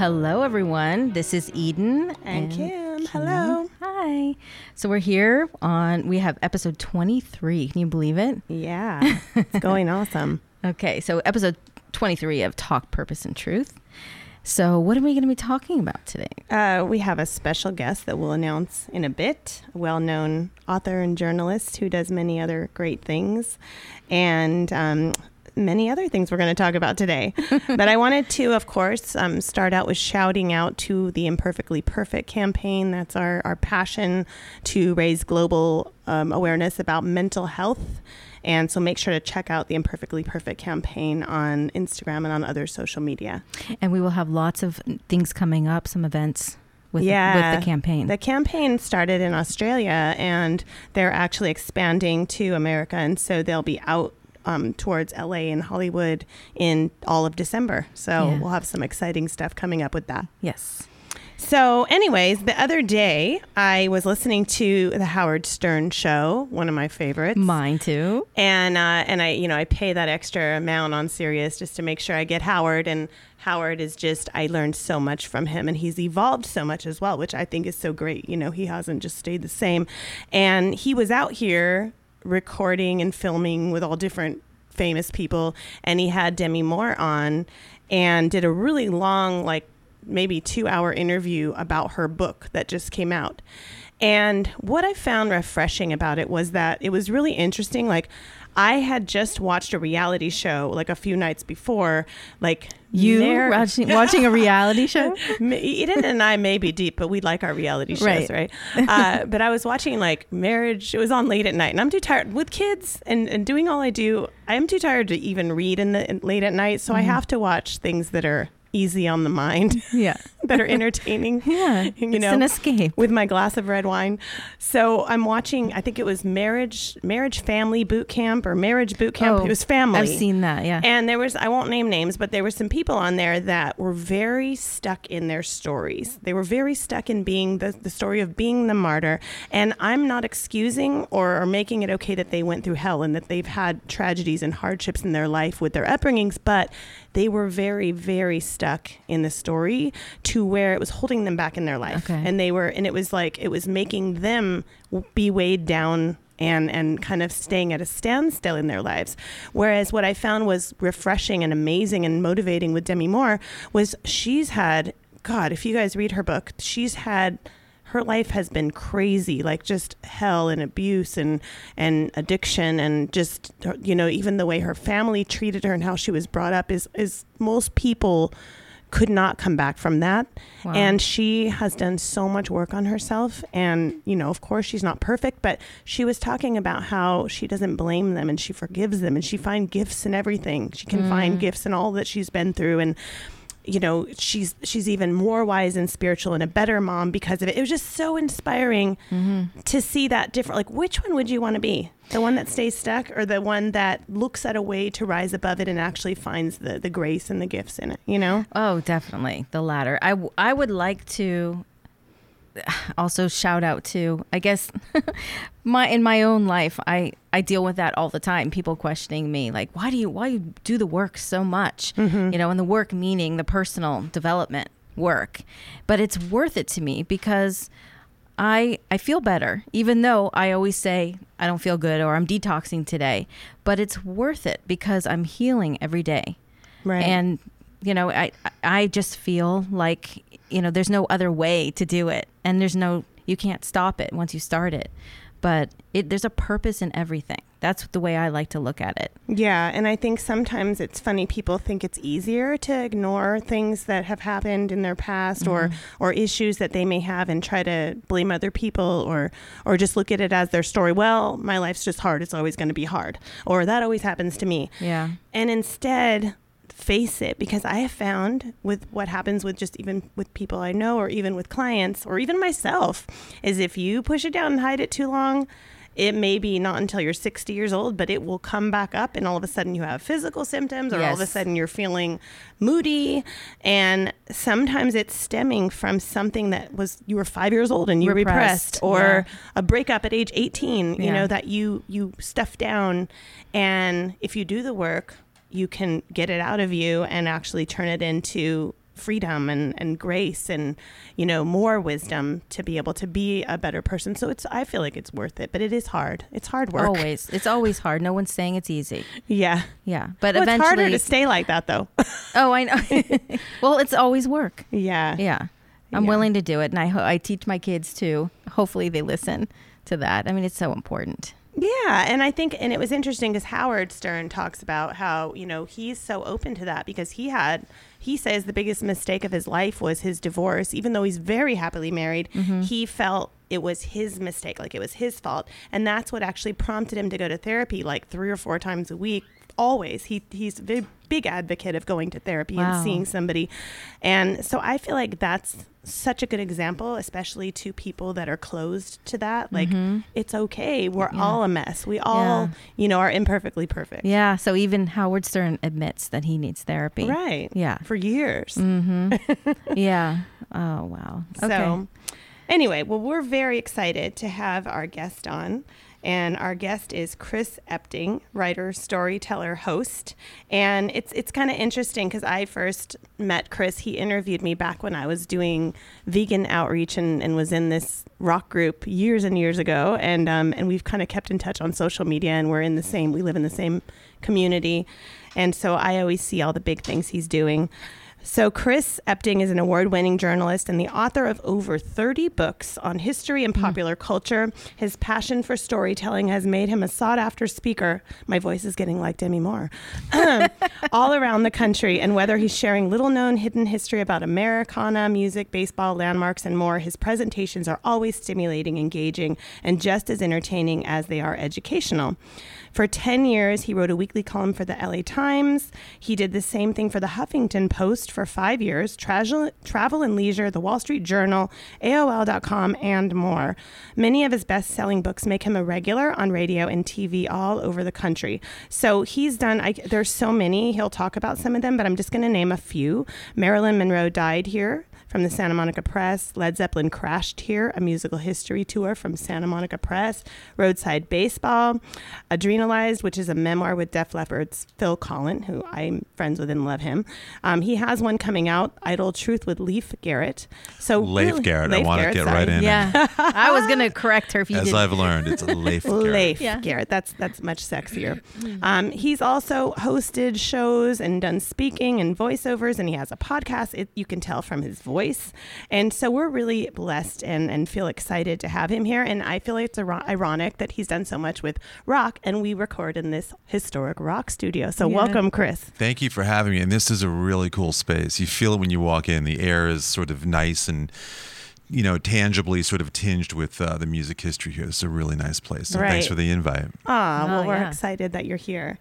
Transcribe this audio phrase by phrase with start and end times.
[0.00, 1.10] Hello, everyone.
[1.10, 3.04] This is Eden and, Kim.
[3.08, 3.68] Hello.
[3.82, 4.34] Hi.
[4.74, 6.08] So we're here on.
[6.08, 7.68] We have episode twenty-three.
[7.68, 8.40] Can you believe it?
[8.48, 10.40] Yeah, it's going awesome.
[10.64, 11.58] Okay, so episode
[11.92, 13.78] twenty-three of Talk Purpose and Truth.
[14.42, 16.32] So, what are we going to be talking about today?
[16.48, 20.50] Uh, we have a special guest that we'll announce in a bit, a well known
[20.66, 23.58] author and journalist who does many other great things.
[24.08, 25.12] And um,
[25.56, 27.34] many other things we're going to talk about today.
[27.68, 31.82] but I wanted to, of course, um, start out with shouting out to the Imperfectly
[31.82, 32.90] Perfect campaign.
[32.90, 34.26] That's our, our passion
[34.64, 38.00] to raise global um, awareness about mental health
[38.42, 42.44] and so make sure to check out the Imperfectly Perfect campaign on Instagram and on
[42.44, 43.44] other social media.
[43.80, 46.56] And we will have lots of things coming up, some events
[46.92, 48.06] with, yeah, the, with the campaign.
[48.06, 50.64] The campaign started in Australia and
[50.94, 52.96] they're actually expanding to America.
[52.96, 54.14] And so they'll be out
[54.44, 56.24] um, towards LA and Hollywood
[56.54, 57.86] in all of December.
[57.94, 58.38] So yeah.
[58.38, 60.26] we'll have some exciting stuff coming up with that.
[60.40, 60.88] Yes.
[61.40, 66.74] So, anyways, the other day I was listening to the Howard Stern show, one of
[66.74, 67.38] my favorites.
[67.38, 68.28] Mine too.
[68.36, 71.82] And uh, and I, you know, I pay that extra amount on Sirius just to
[71.82, 72.86] make sure I get Howard.
[72.86, 76.86] And Howard is just I learned so much from him, and he's evolved so much
[76.86, 78.28] as well, which I think is so great.
[78.28, 79.86] You know, he hasn't just stayed the same.
[80.30, 81.94] And he was out here
[82.24, 85.54] recording and filming with all different famous people,
[85.84, 87.46] and he had Demi Moore on
[87.90, 89.66] and did a really long like
[90.06, 93.42] maybe two hour interview about her book that just came out.
[94.00, 97.86] And what I found refreshing about it was that it was really interesting.
[97.86, 98.08] Like,
[98.56, 102.06] I had just watched a reality show like a few nights before,
[102.40, 105.16] like you Mar- watching, watching a reality show.
[105.40, 108.30] Eden and I may be deep, but we like our reality shows, right?
[108.30, 108.50] right?
[108.90, 110.94] Uh, but I was watching like marriage.
[110.94, 113.68] It was on late at night, and I'm too tired with kids and, and doing
[113.68, 114.26] all I do.
[114.48, 117.00] I'm too tired to even read in the in, late at night, so mm-hmm.
[117.00, 119.82] I have to watch things that are easy on the mind.
[119.92, 120.16] Yeah.
[120.44, 121.42] that are entertaining.
[121.46, 121.90] yeah.
[121.96, 122.92] You know, an escape.
[122.96, 124.18] With my glass of red wine.
[124.58, 129.14] So I'm watching, I think it was Marriage Marriage Family Boot Camp or Marriage Boot
[129.14, 129.40] Camp.
[129.40, 130.00] Oh, it was family.
[130.00, 130.80] I've seen that, yeah.
[130.82, 133.78] And there was, I won't name names, but there were some people on there that
[133.78, 136.18] were very stuck in their stories.
[136.22, 139.20] They were very stuck in being the, the story of being the martyr.
[139.50, 143.14] And I'm not excusing or, or making it okay that they went through hell and
[143.14, 146.72] that they've had tragedies and hardships in their life with their upbringings, but
[147.12, 149.92] they were very, very stuck in the story
[150.24, 152.08] to where it was holding them back in their life.
[152.08, 152.22] Okay.
[152.24, 154.64] And they were, and it was like, it was making them
[155.14, 159.16] be weighed down and and kind of staying at a standstill in their lives.
[159.52, 163.38] Whereas what I found was refreshing and amazing and motivating with Demi Moore
[163.74, 167.38] was she's had God, if you guys read her book, she's had
[167.90, 171.40] her life has been crazy, like just hell and abuse and
[171.76, 173.52] and addiction and just
[173.82, 176.70] you know even the way her family treated her and how she was brought up
[176.70, 178.32] is is most people
[178.92, 180.26] could not come back from that.
[180.64, 180.72] Wow.
[180.72, 183.44] And she has done so much work on herself.
[183.52, 187.46] And, you know, of course, she's not perfect, but she was talking about how she
[187.46, 190.72] doesn't blame them and she forgives them and she finds gifts in everything.
[190.72, 191.08] She can mm.
[191.08, 192.80] find gifts in all that she's been through.
[192.80, 192.96] And,
[193.64, 197.48] you know she's she's even more wise and spiritual and a better mom because of
[197.48, 197.56] it.
[197.56, 199.60] It was just so inspiring mm-hmm.
[199.60, 201.90] to see that different like which one would you want to be?
[202.10, 205.32] The one that stays stuck or the one that looks at a way to rise
[205.32, 208.44] above it and actually finds the the grace and the gifts in it you know?
[208.54, 209.46] Oh definitely.
[209.50, 209.98] The latter.
[210.02, 211.64] I i would like to
[212.98, 214.70] also shout out to i guess
[215.64, 218.50] my in my own life i i deal with that all the time.
[218.50, 221.94] People questioning me like why do you why you do the work so much?
[221.94, 222.32] Mm-hmm.
[222.32, 225.42] you know and the work meaning the personal development work.
[225.86, 227.70] But it's worth it to me because
[228.38, 232.26] i i feel better even though i always say i don't feel good or i'm
[232.26, 233.26] detoxing today.
[233.64, 236.36] But it's worth it because i'm healing every day.
[236.84, 237.04] Right.
[237.04, 237.38] And
[237.82, 238.30] you know i
[238.62, 242.28] i just feel like you know, there's no other way to do it.
[242.44, 244.90] And there's no, you can't stop it once you start it.
[245.40, 247.40] But it, there's a purpose in everything.
[247.60, 249.12] That's the way I like to look at it.
[249.26, 249.70] Yeah.
[249.72, 254.20] And I think sometimes it's funny, people think it's easier to ignore things that have
[254.20, 255.50] happened in their past mm-hmm.
[255.50, 259.30] or, or issues that they may have and try to blame other people or,
[259.64, 260.92] or just look at it as their story.
[260.92, 262.22] Well, my life's just hard.
[262.22, 263.18] It's always going to be hard.
[263.46, 264.70] Or that always happens to me.
[264.80, 265.10] Yeah.
[265.34, 266.34] And instead,
[266.80, 270.72] face it because I have found with what happens with just even with people I
[270.72, 273.06] know or even with clients or even myself
[273.42, 275.46] is if you push it down and hide it too long,
[275.96, 279.16] it may be not until you're 60 years old, but it will come back up,
[279.16, 281.66] and all of a sudden you have physical symptoms, or all of a sudden you're
[281.66, 282.20] feeling
[282.60, 283.24] moody.
[283.62, 288.12] And sometimes it's stemming from something that was you were five years old and you
[288.12, 289.24] repressed, Repressed, or yeah.
[289.56, 291.12] a breakup at age 18, you Yeah.
[291.12, 293.08] know, that you you stuff down.
[293.52, 295.16] And if you do the work,
[295.50, 299.98] you can get it out of you and actually turn it into freedom and, and
[299.98, 300.76] grace and
[301.16, 304.62] you know more wisdom to be able to be a better person so it's i
[304.62, 307.30] feel like it's worth it but it is hard it's hard work Always.
[307.30, 308.02] It's always hard.
[308.02, 309.06] No one's saying it's easy.
[309.26, 310.08] yeah Yeah.
[310.20, 310.66] But well, it's eventually.
[310.66, 311.88] harder to stay like that though
[312.34, 313.38] oh, I know.
[313.62, 314.66] well, it's always work.
[314.70, 315.46] yeah Yeah.
[315.94, 316.10] I'm Yeah.
[316.10, 316.70] willing to do it.
[316.72, 318.28] And I, ho- I teach my kids too.
[318.50, 319.48] Hopefully they listen
[319.86, 320.28] to that.
[320.28, 321.32] I mean, it's so important.
[321.56, 325.44] Yeah, and I think, and it was interesting because Howard Stern talks about how you
[325.44, 327.66] know he's so open to that because he had,
[327.98, 330.72] he says the biggest mistake of his life was his divorce.
[330.74, 332.62] Even though he's very happily married, mm-hmm.
[332.62, 336.52] he felt it was his mistake, like it was his fault, and that's what actually
[336.52, 339.24] prompted him to go to therapy like three or four times a week.
[339.58, 342.74] Always, he he's a big, big advocate of going to therapy Wow.
[342.74, 343.50] and seeing somebody,
[344.00, 348.36] and so I feel like that's such a good example, especially to people that are
[348.36, 349.52] closed to that.
[349.52, 349.70] Like,
[350.14, 350.88] it's okay.
[350.88, 351.16] We're Mm-hmm.
[351.16, 351.22] Yeah.
[351.24, 351.86] all a mess.
[351.86, 352.48] We all, Yeah.
[352.76, 354.04] you know, are imperfectly perfect.
[354.04, 354.36] Yeah.
[354.36, 357.06] So even Howard Stern admits that he needs therapy.
[357.08, 357.48] Right.
[357.54, 357.78] Yeah.
[357.78, 358.56] For years.
[358.56, 359.52] Mm-hmm.
[359.76, 360.18] yeah.
[360.52, 361.24] Oh, wow.
[361.42, 361.48] Okay.
[361.56, 361.88] So,
[362.48, 365.64] anyway, well, we're very excited to have our guest on.
[366.02, 370.14] And our guest is Chris Epting, writer, storyteller, host.
[370.50, 373.78] And it's it's kind of interesting because I first met Chris.
[373.80, 375.74] He interviewed me back when I was doing
[376.06, 379.96] vegan outreach and, and was in this rock group years and years ago.
[380.00, 382.76] And um, and we've kind of kept in touch on social media and we're in
[382.76, 383.82] the same we live in the same
[384.22, 384.86] community.
[385.36, 387.68] And so I always see all the big things he's doing.
[388.22, 392.76] So, Chris Epting is an award winning journalist and the author of over 30 books
[392.78, 393.60] on history and mm.
[393.60, 394.52] popular culture.
[394.76, 398.02] His passion for storytelling has made him a sought after speaker.
[398.26, 399.70] My voice is getting like Demi Moore.
[400.12, 400.48] Um,
[400.92, 401.98] all around the country.
[401.98, 406.78] And whether he's sharing little known hidden history about Americana, music, baseball, landmarks, and more,
[406.78, 412.16] his presentations are always stimulating, engaging, and just as entertaining as they are educational.
[412.72, 415.72] For 10 years, he wrote a weekly column for the LA Times.
[415.98, 420.14] He did the same thing for the Huffington Post for five years, Travel, Travel and
[420.14, 421.50] Leisure, the Wall Street Journal,
[421.82, 423.56] AOL.com, and more.
[423.96, 427.58] Many of his best selling books make him a regular on radio and TV all
[427.58, 428.40] over the country.
[428.68, 431.96] So he's done, I, there's so many, he'll talk about some of them, but I'm
[431.96, 433.04] just going to name a few.
[433.34, 436.32] Marilyn Monroe died here from the Santa Monica Press.
[436.36, 440.22] Led Zeppelin crashed here, a musical history tour from Santa Monica Press.
[440.56, 441.80] Roadside Baseball,
[442.30, 446.64] Adrenalized, which is a memoir with Def Leppard's Phil Collen, who I'm friends with and
[446.64, 447.04] love him.
[447.42, 450.46] Um, he has one coming out, Idol Truth with Leif Garrett.
[450.78, 451.72] So Leif really- Garrett.
[451.72, 452.36] I Leif want to get sorry.
[452.36, 452.62] right in.
[452.62, 453.06] Yeah.
[453.18, 454.74] I was going to correct her if you As did.
[454.74, 456.02] I've learned, it's Leif Garrett.
[456.04, 456.60] Leif Yeah.
[456.60, 456.88] Garrett.
[456.88, 458.20] That's that's much sexier.
[458.62, 463.74] Um, he's also hosted shows and done speaking and voiceovers, and he has a podcast.
[463.74, 464.99] It, you can tell from his voice,
[465.70, 469.02] and so we're really blessed and and feel excited to have him here.
[469.02, 472.42] And I feel like it's iro- ironic that he's done so much with rock, and
[472.42, 474.70] we record in this historic rock studio.
[474.70, 474.96] So Yeah.
[474.96, 475.60] welcome, Chris.
[475.60, 476.60] Thank you for having me.
[476.60, 478.20] And this is a really cool space.
[478.20, 479.24] You feel it when you walk in.
[479.24, 480.90] The air is sort of nice and,
[481.68, 484.64] you know, tangibly sort of tinged with uh, the music history here.
[484.66, 485.68] It's a really nice place.
[485.68, 486.66] So thanks for the invite.
[486.86, 487.68] Ah, well, Oh, we're yeah.
[487.68, 488.78] excited that you're here.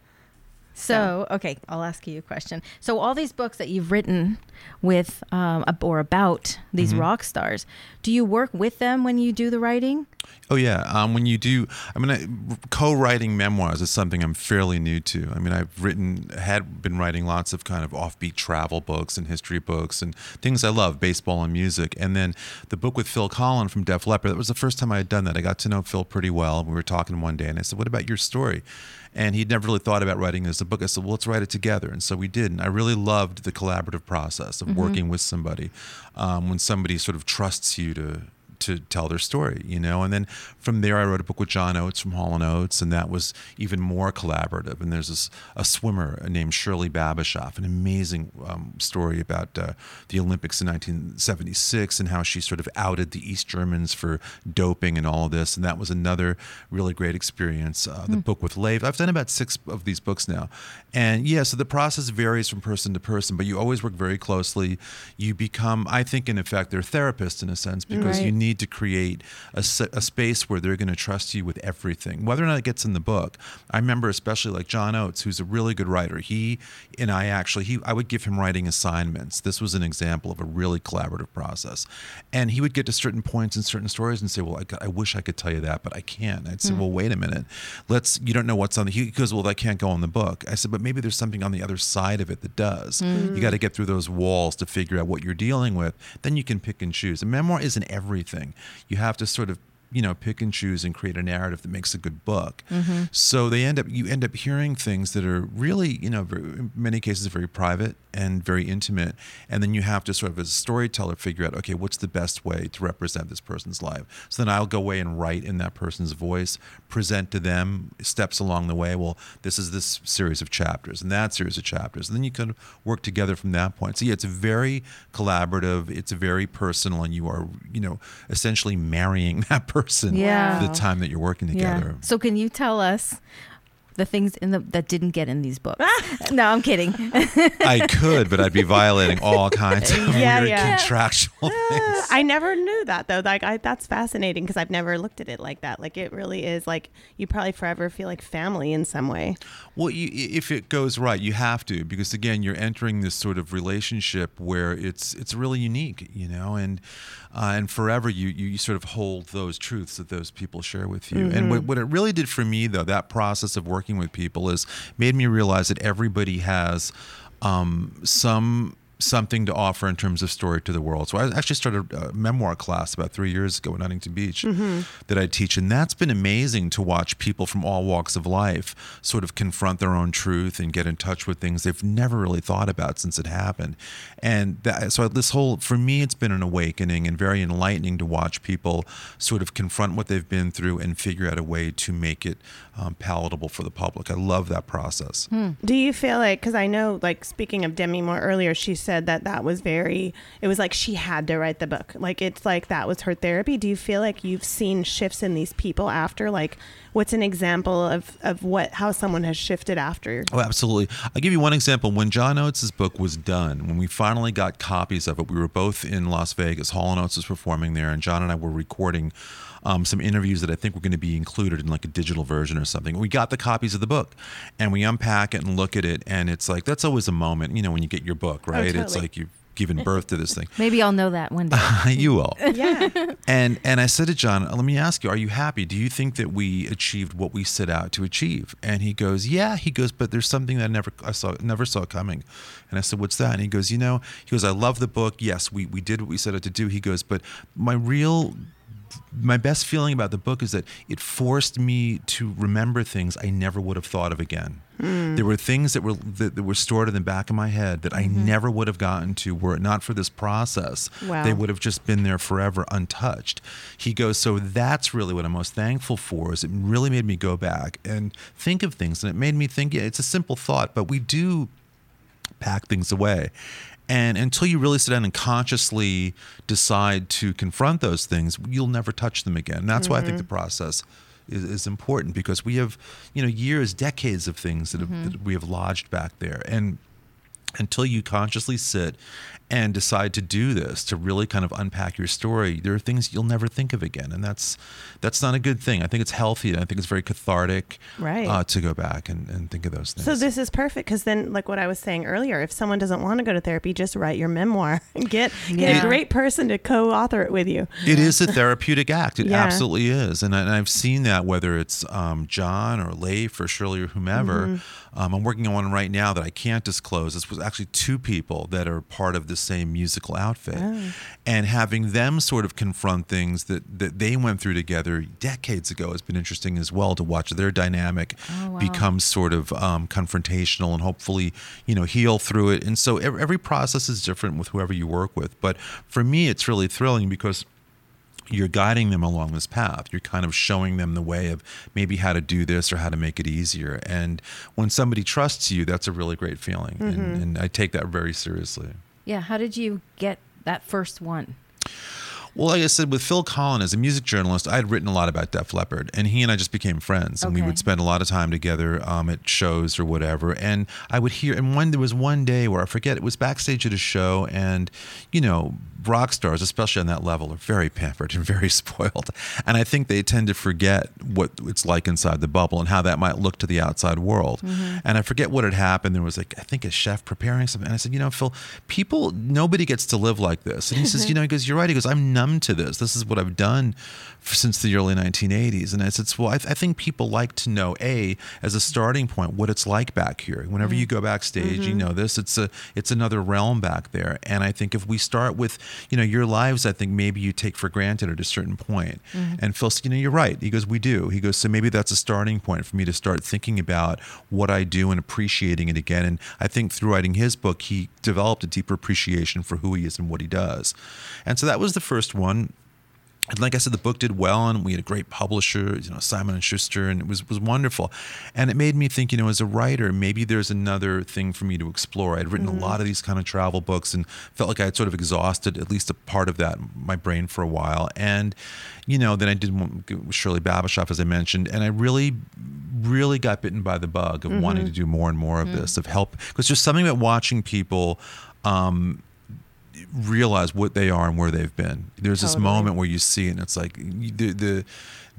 [0.74, 2.62] So, okay, I'll ask you a question.
[2.80, 4.38] So, all these books that you've written
[4.82, 7.02] with um, or about these Mm-hmm.
[7.02, 7.66] rock stars,
[8.02, 10.08] do you work with them when you do the writing?
[10.50, 14.80] Oh yeah, um, when you do, I mean, I, co-writing memoirs is something I'm fairly
[14.80, 15.32] new to.
[15.36, 19.28] I mean, I've written, had been writing lots of kind of offbeat travel books and
[19.28, 21.94] history books and things I love, baseball and music.
[22.00, 22.36] And then
[22.70, 25.10] the book with Phil Collen from Def Leppard, that was the first time I had
[25.10, 25.36] done that.
[25.38, 26.64] I got to know Phil pretty well.
[26.64, 28.64] We were talking one day, and I said, "What about your story?"
[29.16, 30.84] And he'd never really thought about writing this as a book.
[30.84, 32.52] I said, "Well, let's write it together." And so we did.
[32.52, 35.72] And I really loved the collaborative process of working with somebody
[36.16, 38.22] um, when somebody sort of trusts you to
[38.60, 40.04] to tell their story, you know.
[40.04, 40.26] And then
[40.58, 43.10] from there, I wrote a book with John Oates from Hall and Oates, and that
[43.10, 44.82] was even more collaborative.
[44.82, 49.74] And there's this a swimmer named Shirley Babashoff, an amazing um, story about uh,
[50.10, 54.20] the Olympics in 1976 and how she sort of outed the East Germans for
[54.52, 55.56] doping and all this.
[55.56, 56.38] And that was another
[56.70, 57.88] really great experience.
[57.88, 58.84] Uh, the book with Leif.
[58.84, 60.50] I've done about six of these books now,
[60.94, 64.18] and yeah, so the process varies from person to person, but you always work very
[64.18, 64.78] closely.
[65.18, 66.82] You become, I think, in effect, they're
[67.44, 70.96] in a sense because you need need to create a space where they're going to
[70.96, 73.38] trust you with everything, whether or not it gets in the book.
[73.72, 76.18] I remember especially like John Oates, who's a really good writer.
[76.18, 76.60] He
[76.98, 79.42] and I actually he I would give him writing assignments.
[79.42, 81.86] This was an example of a really collaborative process,
[82.34, 84.88] and he would get to certain points in certain stories and say, "Well, I, I
[84.88, 86.80] wish I could tell you that, but I can't." I'd say, hmm.
[86.80, 87.46] "Well, wait a minute.
[87.88, 88.20] Let's.
[88.24, 90.44] You don't know what's on the." He goes, "Well, that can't go in the book."
[90.50, 93.00] I said, "But maybe there's something on the other side of it that does.
[93.00, 93.36] Hmm.
[93.36, 95.94] You got to get through those walls to figure out what you're dealing with.
[96.24, 97.22] Then you can pick and choose.
[97.22, 98.39] A memoir isn't everything.
[98.88, 99.58] You have to sort of
[99.92, 102.64] you know pick and choose and create a narrative that makes a good book.
[102.70, 103.04] Mm-hmm.
[103.12, 106.42] So they end up you end up hearing things that are really you know very,
[106.42, 109.16] in many cases very private and very intimate.
[109.50, 112.08] And then you have to sort of as a storyteller figure out okay what's the
[112.08, 114.28] best way to represent this person's life?
[114.30, 118.40] So then i'll go away and write in that person's voice present to them steps
[118.40, 118.96] along the way.
[118.96, 122.10] Well this is this series of chapters and that series of chapters.
[122.10, 123.98] And then you can work together from that point.
[123.98, 125.90] So yeah it's very collaborative.
[125.90, 130.60] It's very personal and you are you know essentially marrying that person Yeah.
[130.68, 133.20] the time that you're working together So can you tell us
[133.96, 135.84] the things in the that didn't get in these books?
[136.32, 136.94] no, I'm kidding.
[137.14, 140.78] I could, but I'd be violating all kinds of Yeah, weird yeah.
[140.78, 142.08] contractual ah, things.
[142.10, 143.22] I never knew that though.
[143.26, 145.82] Like I, that's fascinating because I've never looked at it like that.
[145.82, 149.36] Like it really is like you probably forever feel like family in some way.
[149.76, 153.38] Well, you, if it goes right, you have to because again, you're entering this sort
[153.38, 156.80] of relationship where it's it's really unique, you know, and
[157.34, 160.88] uh, and forever you, you you sort of hold those truths that those people share
[160.88, 161.30] with you.
[161.30, 164.50] And what, what it really did for me though, that process of working with people
[164.50, 164.66] is
[164.98, 166.92] made me realize that everybody has
[167.42, 171.08] um, some something to offer in terms of story to the world.
[171.08, 174.42] So I actually started a memoir class about three years ago in Huntington Beach
[175.08, 179.00] that I teach, and that's been amazing to watch people from all walks of life
[179.02, 182.42] sort of confront their own truth and get in touch with things they've never really
[182.42, 183.78] thought about since it happened.
[184.22, 188.06] And that, so this whole, for me, it's been an awakening and very enlightening to
[188.06, 188.84] watch people
[189.18, 192.38] sort of confront what they've been through and figure out a way to make it
[192.78, 194.12] um, palatable for the public.
[194.12, 195.30] I love that process.
[195.64, 198.89] Do you feel like because I know like speaking of Demi Moore earlier, she said
[198.90, 200.14] that that was very.
[200.42, 201.94] It was like she had to write the book.
[201.96, 203.58] Like it's like that was her therapy.
[203.58, 206.32] Do you feel like you've seen shifts in these people after?
[206.32, 206.58] Like,
[206.94, 210.24] what's an example of of what how someone has shifted after?
[210.34, 210.96] Oh, absolutely.
[211.04, 211.92] I'll give you one example.
[211.92, 215.48] When John Oates' book was done, when we finally got copies of it, we were
[215.48, 216.72] both in Las Vegas.
[216.72, 219.12] Hall and Oates was performing there, and John and I were recording
[219.64, 222.24] um, some interviews that I think were going to be included in like a digital
[222.24, 222.98] version or something.
[222.98, 224.16] We got the copies of the book,
[224.58, 227.56] and we unpack it and look at it, and it's like that's always a moment,
[227.56, 228.68] you know, when you get your book, right?
[228.68, 229.02] It's totally.
[229.02, 230.48] like you've given birth to this thing.
[230.58, 231.58] Maybe I'll know that one day.
[231.88, 232.34] you will.
[232.40, 232.90] Yeah.
[233.28, 235.64] And and I said to John, let me ask you, are you happy?
[235.64, 238.56] Do you think that we achieved what we set out to achieve?
[238.64, 239.56] And he goes, yeah.
[239.56, 242.24] He goes, but there's something that I never I saw never saw coming.
[242.72, 243.34] And I said, what's that?
[243.34, 245.16] And he goes, you know, he goes, I love the book.
[245.20, 246.68] Yes, we we did what we set out to do.
[246.68, 247.22] He goes, but
[247.56, 248.34] my real
[249.12, 253.30] my best feeling about the book is that it forced me to remember things I
[253.30, 254.62] never would have thought of again.
[254.80, 255.16] Hmm.
[255.16, 257.82] There were things that were that, that were stored in the back of my head
[257.82, 258.26] that I mm-hmm.
[258.26, 260.90] never would have gotten to were it not for this process.
[261.06, 261.24] Wow.
[261.24, 263.42] They would have just been there forever untouched.
[263.78, 266.34] He goes, so that's really what I'm most thankful for.
[266.34, 269.48] Is it really made me go back and think of things, and it made me
[269.48, 269.74] think.
[269.74, 271.50] Yeah, it's a simple thought, but we do
[272.40, 273.32] pack things away.
[273.90, 276.14] And until you really sit down and consciously
[276.46, 279.58] decide to confront those things, you'll never touch them again.
[279.58, 280.18] And that's why I think mm-hmm.
[280.18, 280.84] the process
[281.28, 282.78] is, is important because we have,
[283.14, 285.10] you know, years, decades of things that, have, mm-hmm.
[285.10, 286.44] that we have lodged back there.
[286.48, 286.78] And
[287.58, 288.96] until you consciously sit
[289.52, 293.12] and decide to do this to really kind of unpack your story there are things
[293.12, 294.56] you'll never think of again and that's
[295.02, 297.80] that's not a good thing i think it's healthy and i think it's very cathartic
[297.98, 298.28] Right.
[298.28, 301.04] uh, to go back and, and think of those things So this is perfect because
[301.04, 303.74] then, like what I was saying earlier, if someone doesn't want to go to therapy,
[303.74, 304.82] just write your memoir.
[304.96, 305.78] And get get Yeah.
[305.80, 307.68] a great person to co-author it with you.
[307.86, 309.20] It is a therapeutic act.
[309.20, 309.44] It Yeah.
[309.44, 313.48] absolutely is, and, I, and I've seen that whether it's um, John or Leif or
[313.48, 314.48] Shirley or whomever.
[314.48, 314.89] Mm-hmm.
[314.94, 317.14] Um, I'm working on one right now that I can't disclose.
[317.14, 320.92] This was actually two people that are part of the same musical outfit, Oh.
[321.26, 325.92] and having them sort of confront things that that they went through together decades ago
[325.92, 328.60] has been interesting as well to watch their dynamic Oh, wow.
[328.60, 331.34] become sort of um, confrontational and hopefully
[331.66, 332.64] you know heal through it.
[332.64, 336.28] And so every, every process is different with whoever you work with, but for me,
[336.30, 337.46] it's really thrilling because
[338.30, 339.88] you're guiding them along this path.
[339.92, 341.44] You're kind of showing them the way of
[341.76, 343.80] maybe how to do this or how to make it easier.
[343.86, 344.22] And
[344.56, 346.78] when somebody trusts you, that's a really great feeling.
[346.80, 347.22] And, mm-hmm.
[347.22, 348.70] and I take that very seriously.
[349.06, 349.22] yeah.
[349.22, 351.36] How did you get that first one?
[352.40, 354.94] Well, like I said, with Phil Collen as a music journalist, I had written a
[354.94, 357.82] lot about Def Leppard, and he and I just became friends, and we would spend
[357.82, 360.32] a lot of time together um, at shows or whatever.
[360.32, 363.18] And I would hear, and one there was one day where I forget it was
[363.18, 364.72] backstage at a show, and
[365.12, 365.56] you know,
[365.86, 369.10] rock stars, especially on that level, are very pampered and very spoiled.
[369.46, 372.82] And I think they tend to forget what it's like inside the bubble and how
[372.84, 374.42] that might look to the outside world.
[374.42, 374.78] Mm-hmm.
[374.84, 375.96] And I forget what had happened.
[375.96, 377.68] There was like, I think a chef preparing something.
[377.68, 378.34] And I said, you know, Phil,
[378.68, 380.72] people, nobody gets to live like this.
[380.72, 381.70] And he says, you know, he goes, you're right.
[381.70, 382.78] He goes, I'm numb to this.
[382.78, 383.76] This is what I've done
[384.22, 385.74] since the early 1980s.
[385.74, 389.08] And I said, well, I, I think people like to know, A, as a starting
[389.08, 390.46] point, what it's like back here.
[390.48, 390.98] Whenever you mm-hmm.
[390.98, 391.78] go backstage, you mm-hmm.
[391.78, 394.20] know this, it's a, it's another realm back there.
[394.24, 395.58] And I think if we start with,
[395.90, 399.02] you know, your lives, I think maybe you take for granted at a certain point.
[399.14, 399.36] Mm-hmm.
[399.40, 400.40] And Phil said, you know, you're right.
[400.42, 401.10] He goes, we do.
[401.10, 404.50] He goes, so maybe that's a starting point for me to start thinking about what
[404.50, 406.06] I do and appreciating it again.
[406.06, 409.86] And I think through writing his book, he developed a deeper appreciation for who he
[409.86, 410.74] is and what he does.
[411.26, 412.54] And so that was the first one
[413.30, 415.92] and like I said, the book did well, and we had a great publisher, you
[415.92, 417.92] know, Simon and Schuster, and it was was wonderful.
[418.34, 421.46] And it made me think, you know, as a writer, maybe there's another thing for
[421.46, 422.18] me to explore.
[422.18, 422.62] I'd written a mm-hmm.
[422.62, 425.58] lot of these kind of travel books, and felt like I had sort of exhausted
[425.58, 427.90] at least a part of that my brain for a while.
[427.96, 428.34] And
[428.88, 432.16] you know, then I did one with Shirley Babashoff, as I mentioned, and I really,
[432.82, 434.74] really got bitten by the bug of wanting mm-hmm.
[434.74, 435.58] to do more and more of mm-hmm.
[435.58, 438.00] this, of help, because there's something about watching people.
[438.44, 439.04] Um,
[439.94, 441.92] realize what they are and where they've been.
[441.98, 444.66] There's this moment where you see it and it's like the the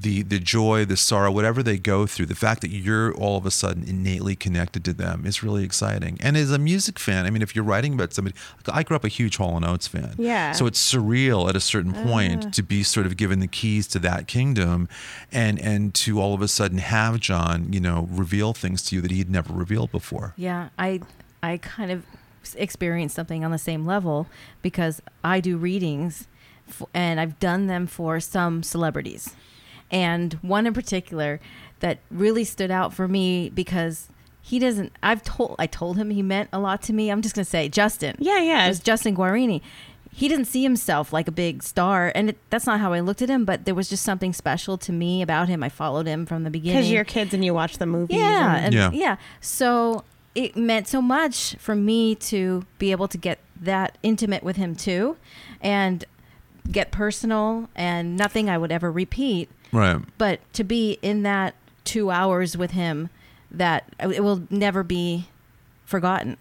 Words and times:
the 0.00 0.22
the 0.22 0.38
joy, 0.38 0.84
the 0.84 0.96
sorrow, 0.96 1.30
whatever 1.30 1.62
they 1.62 1.78
go 1.78 2.06
through, 2.06 2.26
the 2.26 2.34
fact 2.34 2.62
that 2.62 2.70
you're 2.70 3.12
all 3.14 3.36
of 3.36 3.46
a 3.46 3.50
sudden 3.50 3.84
innately 3.84 4.34
connected 4.34 4.84
to 4.84 4.92
them 4.92 5.26
is 5.26 5.42
really 5.42 5.64
exciting. 5.64 6.16
And 6.20 6.36
as 6.36 6.50
a 6.50 6.58
music 6.58 6.98
fan, 6.98 7.26
I 7.26 7.30
mean, 7.30 7.42
if 7.42 7.54
you're 7.54 7.64
writing 7.64 7.94
about 7.94 8.12
somebody, 8.12 8.36
I 8.68 8.82
grew 8.82 8.96
up 8.96 9.04
a 9.04 9.08
huge 9.08 9.36
Hall 9.36 9.56
and 9.56 9.64
Oates 9.64 9.88
fan. 9.88 10.14
Yeah. 10.18 10.52
So 10.52 10.66
it's 10.66 10.80
surreal 10.80 11.48
at 11.48 11.56
a 11.56 11.60
certain 11.60 11.92
point 11.92 12.46
ah. 12.46 12.50
to 12.50 12.62
be 12.62 12.82
sort 12.82 13.06
of 13.06 13.16
given 13.16 13.40
the 13.40 13.46
keys 13.46 13.86
to 13.88 13.98
that 14.00 14.26
kingdom, 14.26 14.88
and 15.30 15.60
and 15.60 15.94
to 15.96 16.20
all 16.20 16.34
of 16.34 16.42
a 16.42 16.48
sudden 16.48 16.78
have 16.78 17.20
John, 17.20 17.72
you 17.72 17.80
know, 17.80 18.08
reveal 18.10 18.52
things 18.52 18.82
to 18.84 18.96
you 18.96 19.02
that 19.02 19.10
he'd 19.10 19.30
never 19.30 19.52
revealed 19.52 19.90
before. 19.90 20.34
Yeah, 20.36 20.70
I 20.78 21.00
I 21.42 21.58
kind 21.58 21.90
of 21.90 22.04
s- 22.42 22.54
experienced 22.58 23.14
something 23.16 23.44
on 23.44 23.50
the 23.50 23.58
same 23.58 23.84
level 23.84 24.26
because 24.62 25.00
I 25.24 25.40
do 25.40 25.56
readings 25.56 26.26
f- 26.68 26.82
and 26.94 27.18
I've 27.20 27.38
done 27.40 27.66
them 27.66 27.86
for 27.86 28.20
some 28.20 28.62
celebrities. 28.62 29.34
And 29.90 30.34
one 30.34 30.66
in 30.66 30.72
particular 30.72 31.40
that 31.80 31.98
really 32.10 32.44
stood 32.44 32.70
out 32.70 32.92
for 32.94 33.08
me 33.08 33.48
because 33.50 34.08
he 34.42 34.58
doesn't 34.58 34.92
I've 35.02 35.22
told 35.22 35.56
I 35.58 35.66
told 35.66 35.96
him 35.96 36.10
he 36.10 36.22
meant 36.22 36.48
a 36.52 36.58
lot 36.58 36.82
to 36.82 36.92
me. 36.92 37.10
I'm 37.10 37.22
just 37.22 37.34
going 37.34 37.44
to 37.44 37.50
say 37.50 37.68
Justin. 37.68 38.16
Yeah, 38.18 38.40
yeah. 38.40 38.64
It 38.66 38.68
was 38.68 38.80
Justin 38.80 39.16
Guarini. 39.16 39.60
He 40.12 40.26
didn't 40.28 40.46
see 40.46 40.62
himself 40.64 41.12
like 41.12 41.28
a 41.28 41.32
big 41.32 41.62
star, 41.62 42.10
and 42.16 42.30
it, 42.30 42.36
that's 42.50 42.66
not 42.66 42.80
how 42.80 42.92
I 42.92 42.98
looked 42.98 43.22
at 43.22 43.28
him. 43.28 43.44
But 43.44 43.64
there 43.64 43.76
was 43.76 43.88
just 43.88 44.02
something 44.04 44.32
special 44.32 44.76
to 44.78 44.90
me 44.92 45.22
about 45.22 45.48
him. 45.48 45.62
I 45.62 45.68
followed 45.68 46.06
him 46.08 46.26
from 46.26 46.42
the 46.42 46.50
beginning 46.50 46.78
Because 46.80 46.90
you're 46.90 47.04
kids 47.04 47.32
and 47.32 47.44
you 47.44 47.54
watch 47.54 47.78
the 47.78 47.86
movies. 47.86 48.16
yeah, 48.16 48.56
and- 48.56 48.64
and 48.66 48.74
Yeah. 48.74 48.90
yeah. 48.92 49.16
So 49.40 50.02
it 50.34 50.56
meant 50.56 50.88
so 50.88 51.02
much 51.02 51.56
for 51.58 51.74
me 51.74 52.14
to 52.14 52.64
be 52.78 52.92
able 52.92 53.08
to 53.08 53.18
get 53.18 53.38
that 53.60 53.98
intimate 54.02 54.42
with 54.42 54.56
him 54.56 54.74
too, 54.74 55.16
and 55.60 56.04
get 56.70 56.90
personal 56.90 57.68
and 57.74 58.16
nothing 58.16 58.48
I 58.48 58.58
would 58.58 58.72
ever 58.72 58.90
repeat. 58.90 59.48
Right. 59.72 59.98
But 60.18 60.40
to 60.54 60.64
be 60.64 60.98
in 61.02 61.22
that 61.22 61.54
two 61.84 62.10
hours 62.10 62.56
with 62.56 62.72
him, 62.72 63.08
that 63.50 63.92
uh, 64.02 64.10
it 64.10 64.22
will 64.22 64.42
never 64.50 64.82
be 64.82 65.28
forgotten. 65.84 66.36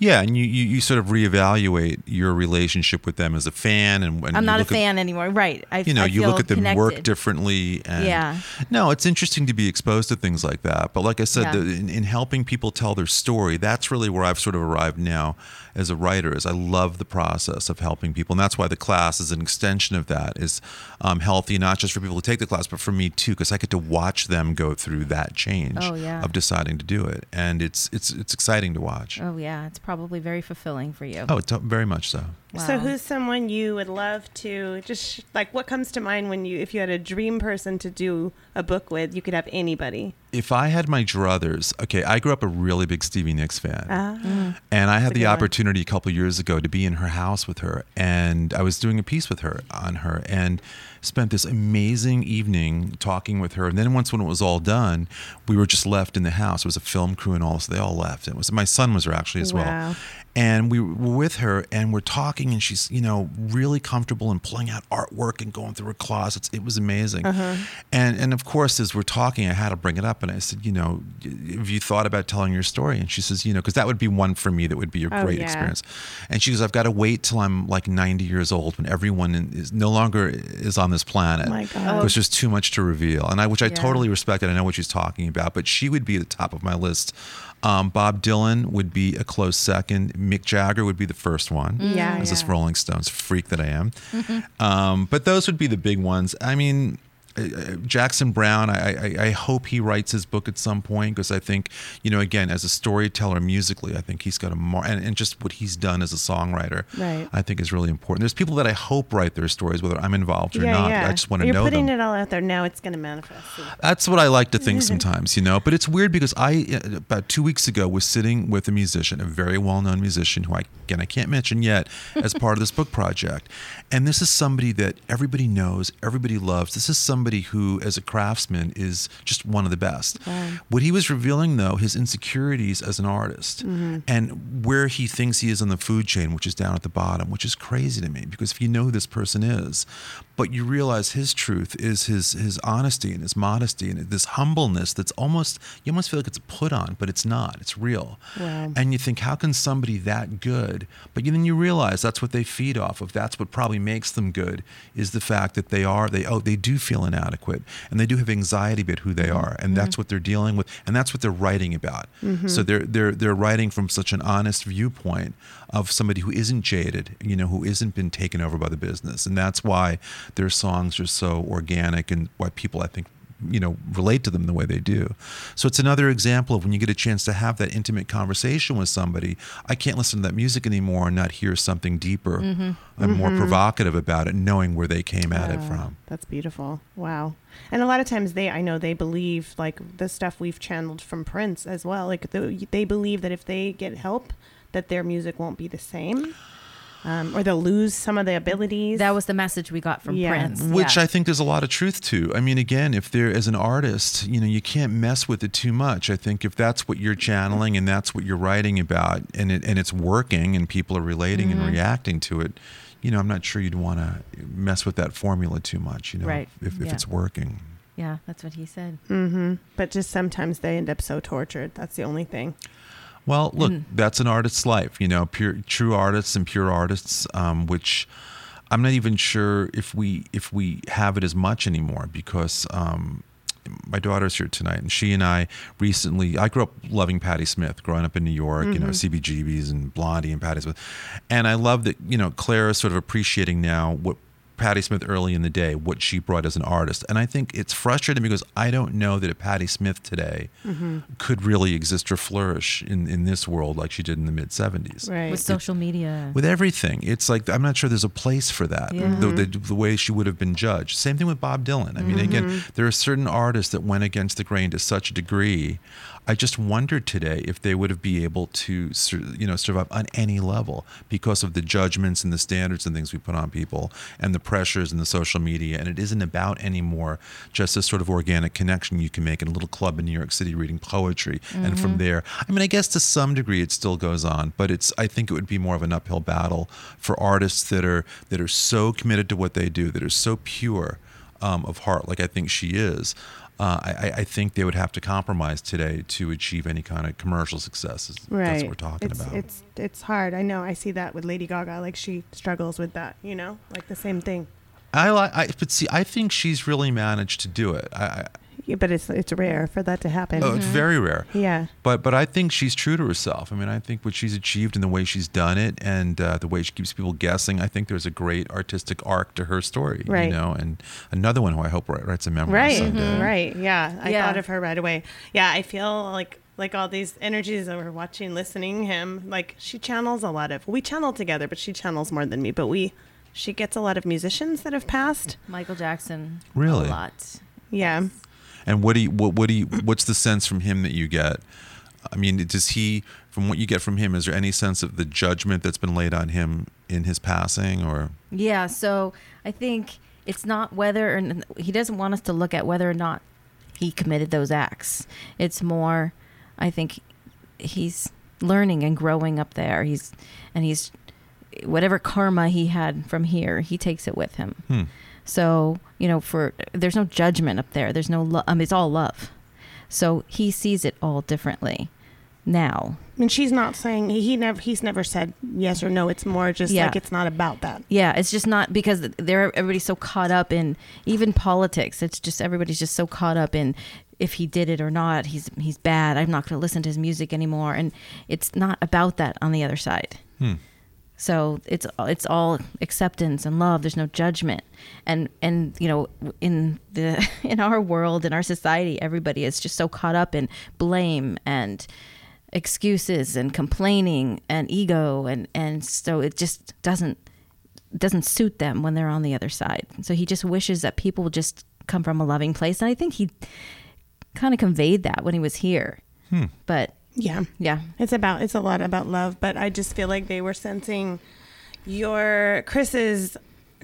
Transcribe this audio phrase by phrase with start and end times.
[0.00, 4.02] Yeah, and you, you, you sort of reevaluate your relationship with them as a fan,
[4.02, 5.62] and, and I'm not a look at- fan anymore, right?
[5.70, 7.82] I, you know, I you look at them work differently.
[7.84, 8.38] And Yeah.
[8.70, 10.94] No, it's interesting to be exposed to things like that.
[10.94, 11.52] But like I said, Yeah.
[11.52, 14.98] the, in, in helping people tell their story, that's really where I've sort of arrived
[14.98, 15.36] now
[15.74, 16.34] as a writer.
[16.34, 19.42] Is I love the process of helping people, and that's why the class is an
[19.42, 20.38] extension of that.
[20.38, 20.62] Is
[21.02, 23.52] um, healthy not just for people who take the class, but for me too, because
[23.52, 26.22] I get to watch them go through that change Oh, yeah.
[26.24, 29.20] of deciding to do it, and it's it's it's exciting to watch.
[29.20, 29.89] Oh yeah, it's probably
[30.20, 31.26] very fulfilling for you.
[31.28, 32.24] Oh, very much so.
[32.58, 36.44] So who's someone you would love to just sh- like what comes to mind when
[36.44, 39.48] you if you had a dream person to do a book with, you could have
[39.52, 40.14] anybody.
[40.32, 43.86] If I had my druthers, okay, I grew up a really big Stevie Nicks fan.
[43.90, 44.56] Ah.
[44.70, 45.32] And I had the good one.
[45.32, 48.78] opportunity a couple years ago to be in her house with her, and I was
[48.78, 50.60] doing a piece with her on her, and
[51.02, 53.66] spent this amazing evening talking with her.
[53.68, 55.08] And then once when it was all done,
[55.48, 56.60] we were just left in the house.
[56.60, 58.28] It was a film crew and all, so they all left.
[58.28, 59.62] It was my son was there actually as Wow.
[59.64, 59.96] well.
[60.40, 64.42] And we were with her, and we're talking, and she's you know really comfortable and
[64.42, 66.48] pulling out artwork and going through her closets.
[66.50, 67.26] It was amazing.
[67.26, 67.56] Uh-huh.
[67.92, 70.38] And and of course, as we're talking, I had to bring it up, and I
[70.38, 71.02] said, you know,
[71.58, 72.98] have you thought about telling your story?
[72.98, 75.04] And she says, you know, because that would be one for me that would be
[75.04, 75.44] a Oh, great yeah.
[75.44, 75.82] experience.
[76.30, 79.34] And she goes, I've got to wait till I'm like 90 years old when everyone
[79.52, 80.28] is no longer
[80.68, 81.48] is on this planet.
[81.50, 81.96] My God.
[81.96, 83.74] Because there's too much to reveal, and I which I Yeah.
[83.86, 85.52] totally respect, and I know what she's talking about.
[85.52, 87.12] But she would be at the top of my list.
[87.62, 90.14] Um, Bob Dylan would be a close second.
[90.14, 91.78] Mick Jagger would be the first one.
[91.80, 92.44] Yeah, as this.
[92.44, 93.92] Rolling Stones freak that I am.
[94.58, 96.34] Um, but those would be the big ones.
[96.40, 96.98] I mean,
[97.86, 98.74] Jackson Browne, I,
[99.20, 101.70] I, I hope he writes his book at some point because I think,
[102.02, 105.16] you know, again, as a storyteller musically, I think he's got a more, and, and
[105.16, 107.28] just what he's done as a songwriter, Right.
[107.32, 108.20] I think is really important.
[108.20, 110.90] There's people that I hope write their stories, whether I'm involved or yeah, not.
[110.90, 111.08] yeah.
[111.08, 111.62] I just want to know.
[111.62, 112.40] You're putting it all out there.
[112.40, 113.46] Now it's going to manifest.
[113.80, 115.60] That's what I like to think sometimes, you know.
[115.60, 119.20] But it's weird because I, uh, about two weeks ago, was sitting with a musician,
[119.20, 122.60] a very well known musician who I, again, I can't mention yet as part of
[122.60, 123.48] this book project.
[123.92, 126.74] And this is somebody that everybody knows, everybody loves.
[126.74, 130.18] This is somebody somebody who, as a craftsman, is just one of the best.
[130.70, 133.98] What he was revealing, though, his insecurities as an artist mm-hmm.
[134.08, 136.88] and where he thinks he is on the food chain, which is down at the
[136.88, 139.84] bottom, which is crazy to me because if you know who this person is,
[140.40, 144.94] but you realize his truth is his his honesty and his modesty and this humbleness
[144.94, 147.58] that's almost you almost feel like it's put on, but it's not.
[147.60, 148.18] It's real.
[148.38, 148.72] Wow.
[148.74, 150.86] And you think, how can somebody that good?
[151.12, 153.12] But then you realize that's what they feed off of.
[153.12, 154.62] That's what probably makes them good
[154.96, 158.16] is the fact that they are they oh they do feel inadequate and they do
[158.16, 159.36] have anxiety about who they mm-hmm.
[159.36, 160.00] are and that's mm-hmm.
[160.00, 162.06] what they're dealing with and that's what they're writing about.
[162.22, 162.62] So mm-hmm.
[162.62, 165.34] they're they're they're writing from such an honest viewpoint
[165.72, 169.26] of somebody who isn't jaded, you know, who isn't been taken over by the business,
[169.26, 169.98] and that's why
[170.34, 173.06] their songs are so organic and why people I think
[173.48, 175.14] you know relate to them the way they do
[175.54, 178.76] so it's another example of when you get a chance to have that intimate conversation
[178.76, 182.72] with somebody i can't listen to that music anymore and not hear something deeper mm-hmm.
[183.02, 183.38] and more mm-hmm.
[183.38, 186.80] provocative about it knowing where they came at it from That's beautiful.
[186.96, 187.34] Wow.
[187.70, 191.00] And a lot of times they, I know they believe like the stuff we've channeled
[191.00, 192.08] from Prince as well.
[192.08, 194.32] Like the, they believe that if they get help,
[194.72, 196.34] that their music won't be the same,
[197.04, 198.98] um, or they'll lose some of the abilities.
[198.98, 200.30] That was the message we got from Yeah.
[200.30, 200.62] Prince.
[200.62, 201.02] which yeah.
[201.04, 202.30] I think there's a lot of truth to.
[202.34, 205.52] I mean, again, if there as an artist, you know, you can't mess with it
[205.52, 206.10] too much.
[206.10, 209.64] I think if that's what you're channeling and that's what you're writing about, and it
[209.64, 211.60] and it's working, and people are relating Mm-hmm.
[211.62, 212.60] and reacting to it,
[213.00, 216.12] you know, I'm not sure you'd want to mess with that formula too much.
[216.12, 216.48] You know, Right.
[216.60, 216.92] if, if Yeah.
[216.92, 217.60] it's working.
[217.96, 218.98] yeah, that's what he said.
[219.08, 219.54] Mm-hmm.
[219.76, 221.74] But just sometimes they end up so tortured.
[221.74, 222.54] That's the only thing.
[223.30, 227.28] Well, look, And- that's an artist's life, you know, pure true artists and pure artists,
[227.32, 228.08] um, which
[228.72, 233.22] I'm not even sure if we if we have it as much anymore because um,
[233.86, 235.46] my daughter's here tonight and she and I
[235.78, 239.70] recently I grew up loving Patti Smith, growing up in New York, you know, CBGBs
[239.70, 240.76] and Blondie and Patti Smith.
[241.28, 244.16] And I love that, you know, Claire is sort of appreciating now what
[244.60, 247.02] Patti Smith early in the day, what she brought as an artist.
[247.08, 250.98] And I think it's frustrating because I don't know that a Patti Smith today mm-hmm.
[251.16, 254.50] could really exist or flourish in, in this world like she did in the mid
[254.50, 255.10] 70s.
[255.10, 255.30] Right.
[255.30, 256.30] With social media.
[256.34, 257.00] With everything.
[257.02, 259.14] It's like, I'm not sure there's a place for that, Yeah.
[259.14, 259.66] the, the, mm-hmm.
[259.66, 260.98] the way she would have been judged.
[260.98, 261.98] Same thing with Bob Dylan.
[261.98, 262.18] I mean, mm-hmm.
[262.18, 265.78] again, there are certain artists that went against the grain to such a degree.
[266.26, 268.92] I just wondered today if they would have be able to,
[269.36, 273.12] you know, survive on any level because of the judgments and the standards and things
[273.12, 275.78] we put on people and the pressures and the social media.
[275.78, 277.18] And it isn't about anymore
[277.52, 280.12] just this sort of organic connection you can make in a little club in New
[280.12, 281.40] York City reading poetry.
[281.52, 284.70] And from there, I mean, I guess to some degree it still goes on, but
[284.70, 288.04] it's, I think it would be more of an uphill battle for artists that are,
[288.28, 290.98] that are so committed to what they do, that are so pure
[291.42, 293.14] um, of heart, like I think she is.
[293.60, 297.18] Uh, I, I- think they would have to compromise today to achieve any kind of
[297.18, 298.16] commercial successes.
[298.30, 298.44] Right.
[298.44, 299.34] That's what we're talking it's, about.
[299.34, 300.32] It's it's hard.
[300.34, 300.62] I know.
[300.62, 301.80] I see that with Lady Gaga.
[301.80, 303.16] Like she struggles with that.
[303.22, 304.46] You know, like the same thing.
[304.92, 307.88] I like, I, but see, I think she's really managed to do it.
[307.92, 308.26] I,
[308.78, 310.42] but it's it's rare for that to happen.
[310.42, 311.26] oh, it's very rare.
[311.32, 311.66] Yeah.
[311.82, 313.52] But but I think she's true to herself.
[313.52, 316.38] I mean, I think what she's achieved and the way she's done it, and uh,
[316.38, 317.60] the way she keeps people guessing.
[317.60, 320.04] I think there's a great artistic arc to her story.
[320.06, 320.24] Right.
[320.24, 322.76] You know, and another one who I hope writes a memoir Right.
[322.78, 323.20] someday.
[323.20, 323.56] Right.
[323.56, 323.98] Yeah.
[324.02, 324.26] I Yeah.
[324.26, 325.02] thought of her right away.
[325.32, 325.50] Yeah.
[325.50, 329.22] I feel like like all these energies that we're watching, listening him.
[329.26, 330.66] Like she channels a lot of.
[330.68, 332.50] We channel together, but she channels more than me.
[332.50, 332.92] But we.
[333.32, 335.36] She gets a lot of musicians that have passed.
[335.46, 336.40] Michael Jackson.
[336.54, 336.86] Really?
[336.88, 337.36] A lot.
[337.70, 338.08] Yeah.
[338.70, 341.08] And what do you what what do you what's the sense from him that you
[341.08, 341.40] get?
[342.12, 344.14] I mean, does he from what you get from him?
[344.14, 347.84] Is there any sense of the judgment that's been laid on him in his passing,
[347.84, 349.12] or Yeah, so
[349.44, 352.88] I think it's not whether or n- he doesn't want us to look at whether
[352.88, 353.22] or not
[353.76, 355.06] he committed those acts.
[355.36, 356.12] It's more,
[356.56, 357.00] I think
[357.58, 358.08] he's
[358.40, 359.82] learning and growing up there.
[359.82, 360.12] He's
[360.54, 360.92] and he's
[361.64, 364.54] whatever karma he had from here, he takes it with him.
[364.68, 364.82] Hmm.
[365.24, 367.92] So you know, for there's no judgment up there.
[367.92, 368.44] There's no love.
[368.46, 369.30] I mean, it's all love.
[369.88, 371.88] So he sees it all differently
[372.46, 372.96] now.
[373.18, 376.08] And she's not saying he, he never he's never said yes or no.
[376.08, 376.86] It's more just Yeah.
[376.86, 377.82] like it's not about that.
[377.88, 382.02] Yeah, it's just not because they're everybody's so caught up in even politics.
[382.02, 383.74] It's just everybody's just so caught up in
[384.18, 385.26] if he did it or not.
[385.26, 386.16] He's he's bad.
[386.16, 387.74] I'm not going to listen to his music anymore.
[387.74, 387.92] And
[388.26, 390.18] it's not about that on the other side.
[390.38, 390.54] Hmm.
[391.20, 393.82] So it's it's all acceptance and love.
[393.82, 394.62] There's no judgment.
[395.04, 396.08] And and you know
[396.40, 400.48] in the in our world in our society, everybody is just so caught up in
[400.78, 401.86] blame and
[402.54, 407.18] excuses and complaining and ego and and so it just doesn't
[407.94, 409.86] doesn't suit them when they're on the other side.
[410.00, 412.80] So he just wishes that people would just come from a loving place.
[412.80, 413.28] And I think he
[414.34, 416.00] kind of conveyed that when he was here.
[416.30, 416.44] Hmm.
[416.64, 417.44] But Yeah.
[417.58, 420.54] yeah, It's about it's a lot about love, but I just feel like they were
[420.54, 421.18] sensing
[421.86, 423.36] your Chris's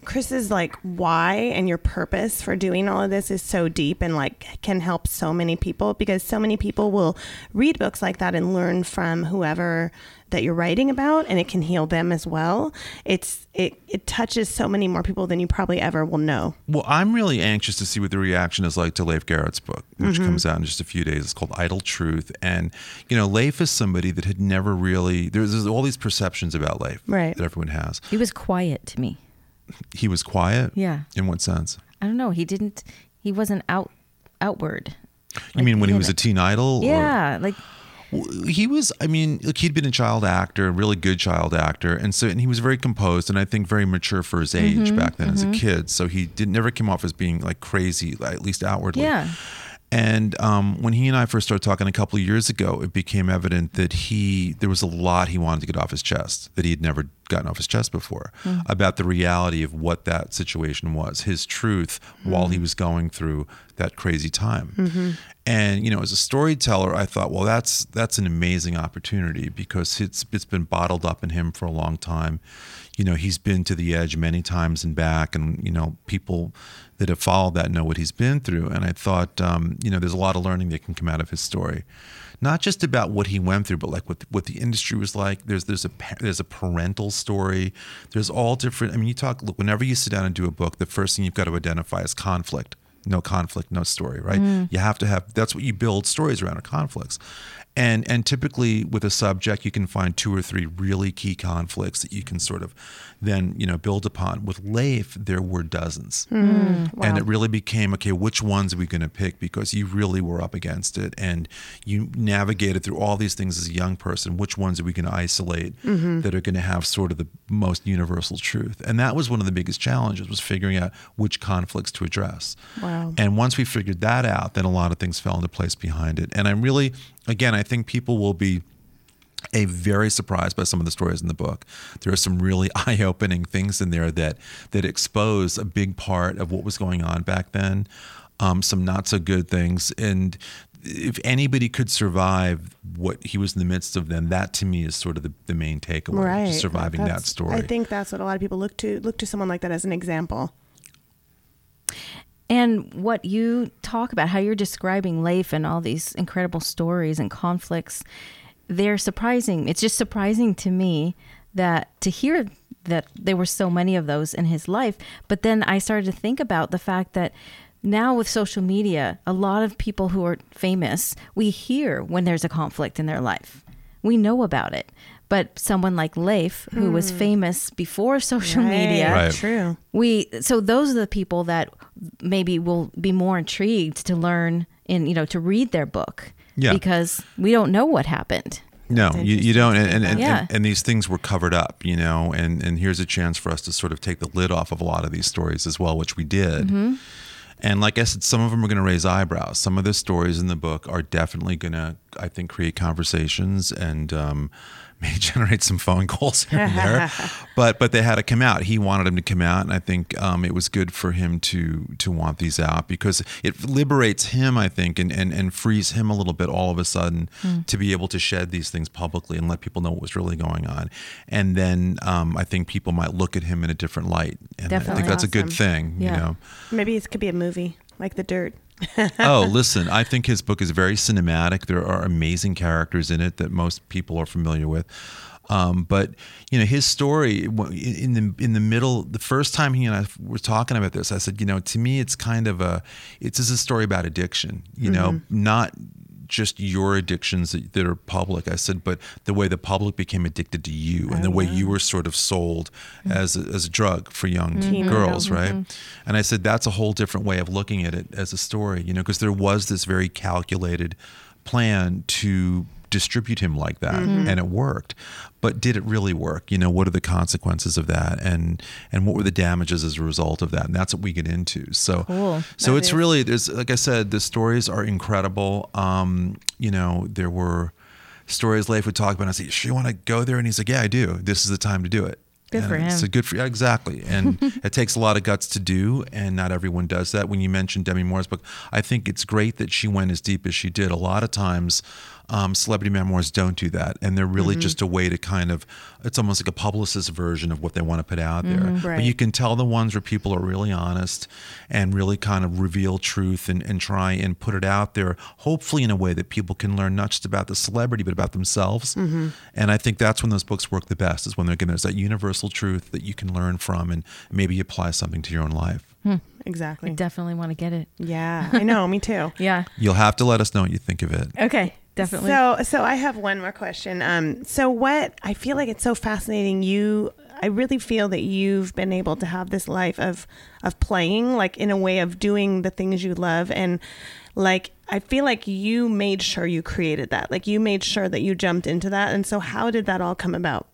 [0.04, 4.14] Chris's like why and your purpose for doing all of this is so deep and
[4.14, 7.16] like can help so many people because so many people will
[7.52, 9.90] read books like that and learn from whoever
[10.30, 12.72] that you're writing about and it can heal them as well.
[13.04, 16.54] It's it it touches so many more people than you probably ever will know.
[16.68, 19.84] Well, I'm really anxious to see what the reaction is like to Leif Garrett's book,
[19.98, 20.24] which mm-hmm.
[20.24, 21.24] comes out in just a few days.
[21.24, 22.32] It's called Idol Truth.
[22.42, 22.72] And,
[23.08, 26.80] you know, Leif is somebody that had never really, there's, there's all these perceptions about
[26.80, 27.36] Leif Right.
[27.36, 28.00] that everyone has.
[28.10, 29.18] He was quiet to me.
[29.94, 30.72] He was quiet.
[30.74, 31.00] Yeah.
[31.16, 31.78] In what sense?
[32.00, 32.30] I don't know.
[32.30, 32.84] He didn't.
[33.20, 33.90] He wasn't out
[34.40, 34.94] outward.
[35.54, 36.80] You mean when he was know- a teen idol?
[36.82, 37.54] or- Yeah, like
[38.46, 41.94] he was i mean look he'd been a child actor a really good child actor
[41.96, 44.76] and so and he was very composed and i think very mature for his age
[44.76, 47.58] Mm-hmm, back then as a kid so he did never came off as being like
[47.58, 49.28] crazy at least outwardly Yeah.
[49.92, 52.92] And um, when he and i first started talking a couple of years ago it
[52.92, 56.54] became evident that he there was a lot he wanted to get off his chest
[56.56, 58.62] that he had never gotten off his chest before mm.
[58.66, 62.30] about the reality of what that situation was his truth mm.
[62.30, 63.46] while he was going through
[63.76, 64.72] that crazy time.
[64.76, 65.10] Mm-hmm.
[65.44, 70.00] And you know as a storyteller i thought well that's that's an amazing opportunity because
[70.00, 72.40] it's it's been bottled up in him for a long time.
[72.96, 76.52] You know he's been to the edge many times and back and you know people
[76.98, 78.68] that have followed that know what he's been through.
[78.68, 81.20] And i thought um, you know there's a lot of learning that can come out
[81.20, 81.84] of his story.
[82.40, 85.46] Not just about what he went through but like what what the industry was like.
[85.46, 87.72] There's there's a there's a parental story.
[88.12, 90.50] There's all different i mean you talk look whenever you sit down and do a
[90.50, 92.76] book the first thing you've got to identify is conflict.
[93.08, 94.40] No conflict no story right?
[94.70, 97.18] You have to have that's what you build stories around are conflicts
[97.76, 102.02] and and typically with a subject you can find two or three really key conflicts
[102.02, 102.74] that you can sort of
[103.20, 104.44] then you know build upon.
[104.44, 106.26] With leif there were dozens.
[106.26, 106.84] Hmm.
[106.84, 107.02] Hmm.
[107.02, 109.38] And it really became okay which ones are we going to pick?
[109.38, 111.14] Because you really were up against it.
[111.18, 111.48] And
[111.84, 114.36] you navigated through all these things as a young person.
[114.36, 116.20] Which ones are we going to isolate mm-hmm.
[116.22, 118.80] that are going to have sort of the most universal truth?
[118.86, 122.56] And that was one of the biggest challenges was figuring out which conflicts to address.
[122.82, 123.14] Wow.
[123.18, 126.18] and once we figured that out then a lot of things fell into place behind
[126.18, 126.30] it.
[126.34, 126.92] And i'm really
[127.26, 128.62] again i think people will be
[129.52, 131.64] a very surprised by some of the stories in the book.
[132.00, 134.38] There are some really eye-opening things in there that
[134.70, 137.86] that expose a big part of what was going on back then.
[138.40, 140.36] Um, some not so good things, and
[140.82, 144.84] if anybody could survive what he was in the midst of, then that to me
[144.84, 146.52] is sort of the, the main takeaway, Right.
[146.54, 147.54] surviving that story.
[147.54, 149.70] I think that's what a lot of people look to look to someone like that
[149.72, 150.52] as an example.
[152.48, 157.30] And what you talk about, how you're describing life and all these incredible stories and
[157.30, 158.04] conflicts,
[158.68, 159.68] they're surprising.
[159.68, 161.16] It's just surprising to me
[161.54, 162.46] that to hear
[162.84, 164.96] that there were so many of those in his life.
[165.26, 167.32] But then I started to think about the fact that
[167.82, 172.44] now with social media, a lot of people who are famous, we hear when there's
[172.44, 173.64] a conflict in their life.
[174.02, 174.90] We know about it.
[175.28, 179.32] But someone like Leif, who was famous before social media, Right.
[179.32, 179.76] True.
[179.92, 181.68] we so those are the people that
[182.22, 186.72] maybe will be more intrigued to learn in you know to read their book Yeah.
[186.72, 190.38] because we don't know what happened No, you, you don't, and and, and, Yeah.
[190.40, 193.50] and and these things were covered up, you know, and and here's a chance for
[193.50, 195.80] us to sort of take the lid off of a lot of these stories as
[195.80, 196.70] well, which we did.
[197.58, 199.56] And like I said, some of them are going to raise eyebrows.
[199.58, 203.72] Some of the stories in the book are definitely going to, I think, create conversations
[203.72, 204.50] and um,
[205.00, 207.10] may generate some phone calls here and there.
[207.56, 208.62] but but they had to come out.
[208.62, 211.38] He wanted them to come out, and I think um, it was good for him
[211.40, 215.92] to to want these out because it liberates him, I think, and and, and frees
[215.92, 217.28] him a little bit all of a sudden
[217.66, 220.36] to be able to shed these things publicly and let people know what was really
[220.36, 220.90] going on.
[221.28, 224.72] And then um, I think people might look at him in a different light, and
[224.72, 225.56] I think that's a good Awesome.
[225.56, 225.96] thing.
[226.00, 226.36] You know.
[226.72, 228.54] Maybe it could be a movie like The Dirt.
[229.18, 231.66] oh, listen, I think his book is very cinematic.
[231.66, 234.86] There are amazing characters in it that most people are familiar with.
[235.48, 236.10] Um, but
[236.50, 239.04] you know his story in the in the middle.
[239.04, 241.78] The first time he and I were talking about this, I said, you know, to
[241.78, 242.82] me, it's kind of a
[243.20, 244.64] it's just a story about addiction.
[244.76, 245.72] You know, not
[246.28, 248.48] just your addictions that, that are public.
[248.48, 251.44] I said, but the way the public became addicted to you and the oh, way
[251.44, 253.12] you were sort of sold mm-hmm.
[253.12, 254.74] as a, as a drug for young mm-hmm.
[254.74, 254.88] Mm-hmm.
[254.88, 255.54] girls, right?
[256.06, 258.82] And I said that's a whole different way of looking at it as a story,
[258.82, 260.96] you know, because there was this very calculated
[261.44, 264.94] plan to distribute him like that and it worked.
[265.40, 266.50] But did it really work?
[266.50, 268.20] You know what are the consequences of that?
[268.22, 270.66] And and what were the damages as a result of that?
[270.66, 271.72] And that's what we get into.
[271.72, 272.42] So Cool.
[272.56, 272.94] so That it's is.
[272.94, 275.70] really there's like i said the stories are incredible.
[275.74, 277.72] Um you know there were
[278.26, 280.38] stories Leif would talk about and i say sure you want to go there?
[280.38, 281.06] And he's like yeah i do.
[281.14, 282.18] This is the time to do it.
[282.52, 282.90] Good And for him.
[282.92, 284.02] so good for yeah, exactly.
[284.06, 287.28] And it takes a lot of guts to do and not everyone does that.
[287.28, 290.46] When you mentioned demi moore's book i think it's great that she went as deep
[290.46, 290.90] as she did.
[290.90, 291.82] A lot of times
[292.28, 294.60] um, celebrity memoirs don't do that, and they're really mm-hmm.
[294.60, 295.66] just a way to kind of
[296.04, 298.58] it's almost like a publicist version of what they want to put out there.
[298.58, 298.74] Mm-hmm.
[298.76, 299.02] But Right.
[299.02, 301.26] you can tell the ones where people are really honest
[301.68, 305.82] and really kind of reveal truth and, and try and put it out there, hopefully
[305.82, 308.94] in a way that people can learn not just about the celebrity but about themselves.
[308.94, 309.28] Mm-hmm.
[309.54, 311.82] And I think that's when those books work the best is when they're given there's
[311.82, 315.50] that universal truth that you can learn from and maybe apply something to your own
[315.50, 315.94] life.
[316.04, 316.16] Hmm.
[316.44, 316.90] Exactly.
[316.90, 317.88] I definitely want to get it.
[317.98, 318.86] Yeah, I know.
[318.86, 319.32] Me too.
[319.38, 319.64] Yeah.
[319.76, 321.28] You'll have to let us know what you think of it.
[321.38, 321.74] Okay.
[321.96, 322.28] Definitely.
[322.28, 324.02] So, so I have one more question.
[324.02, 326.62] Um, so what I feel like it's so fascinating.
[326.62, 330.26] You, I really feel that you've been able to have this life of
[330.62, 333.80] of playing, like in a way of doing the things you love, and
[334.34, 337.30] like I feel like you made sure you created that.
[337.30, 339.14] Like you made sure that you jumped into that.
[339.14, 340.68] And so, how did that all come about?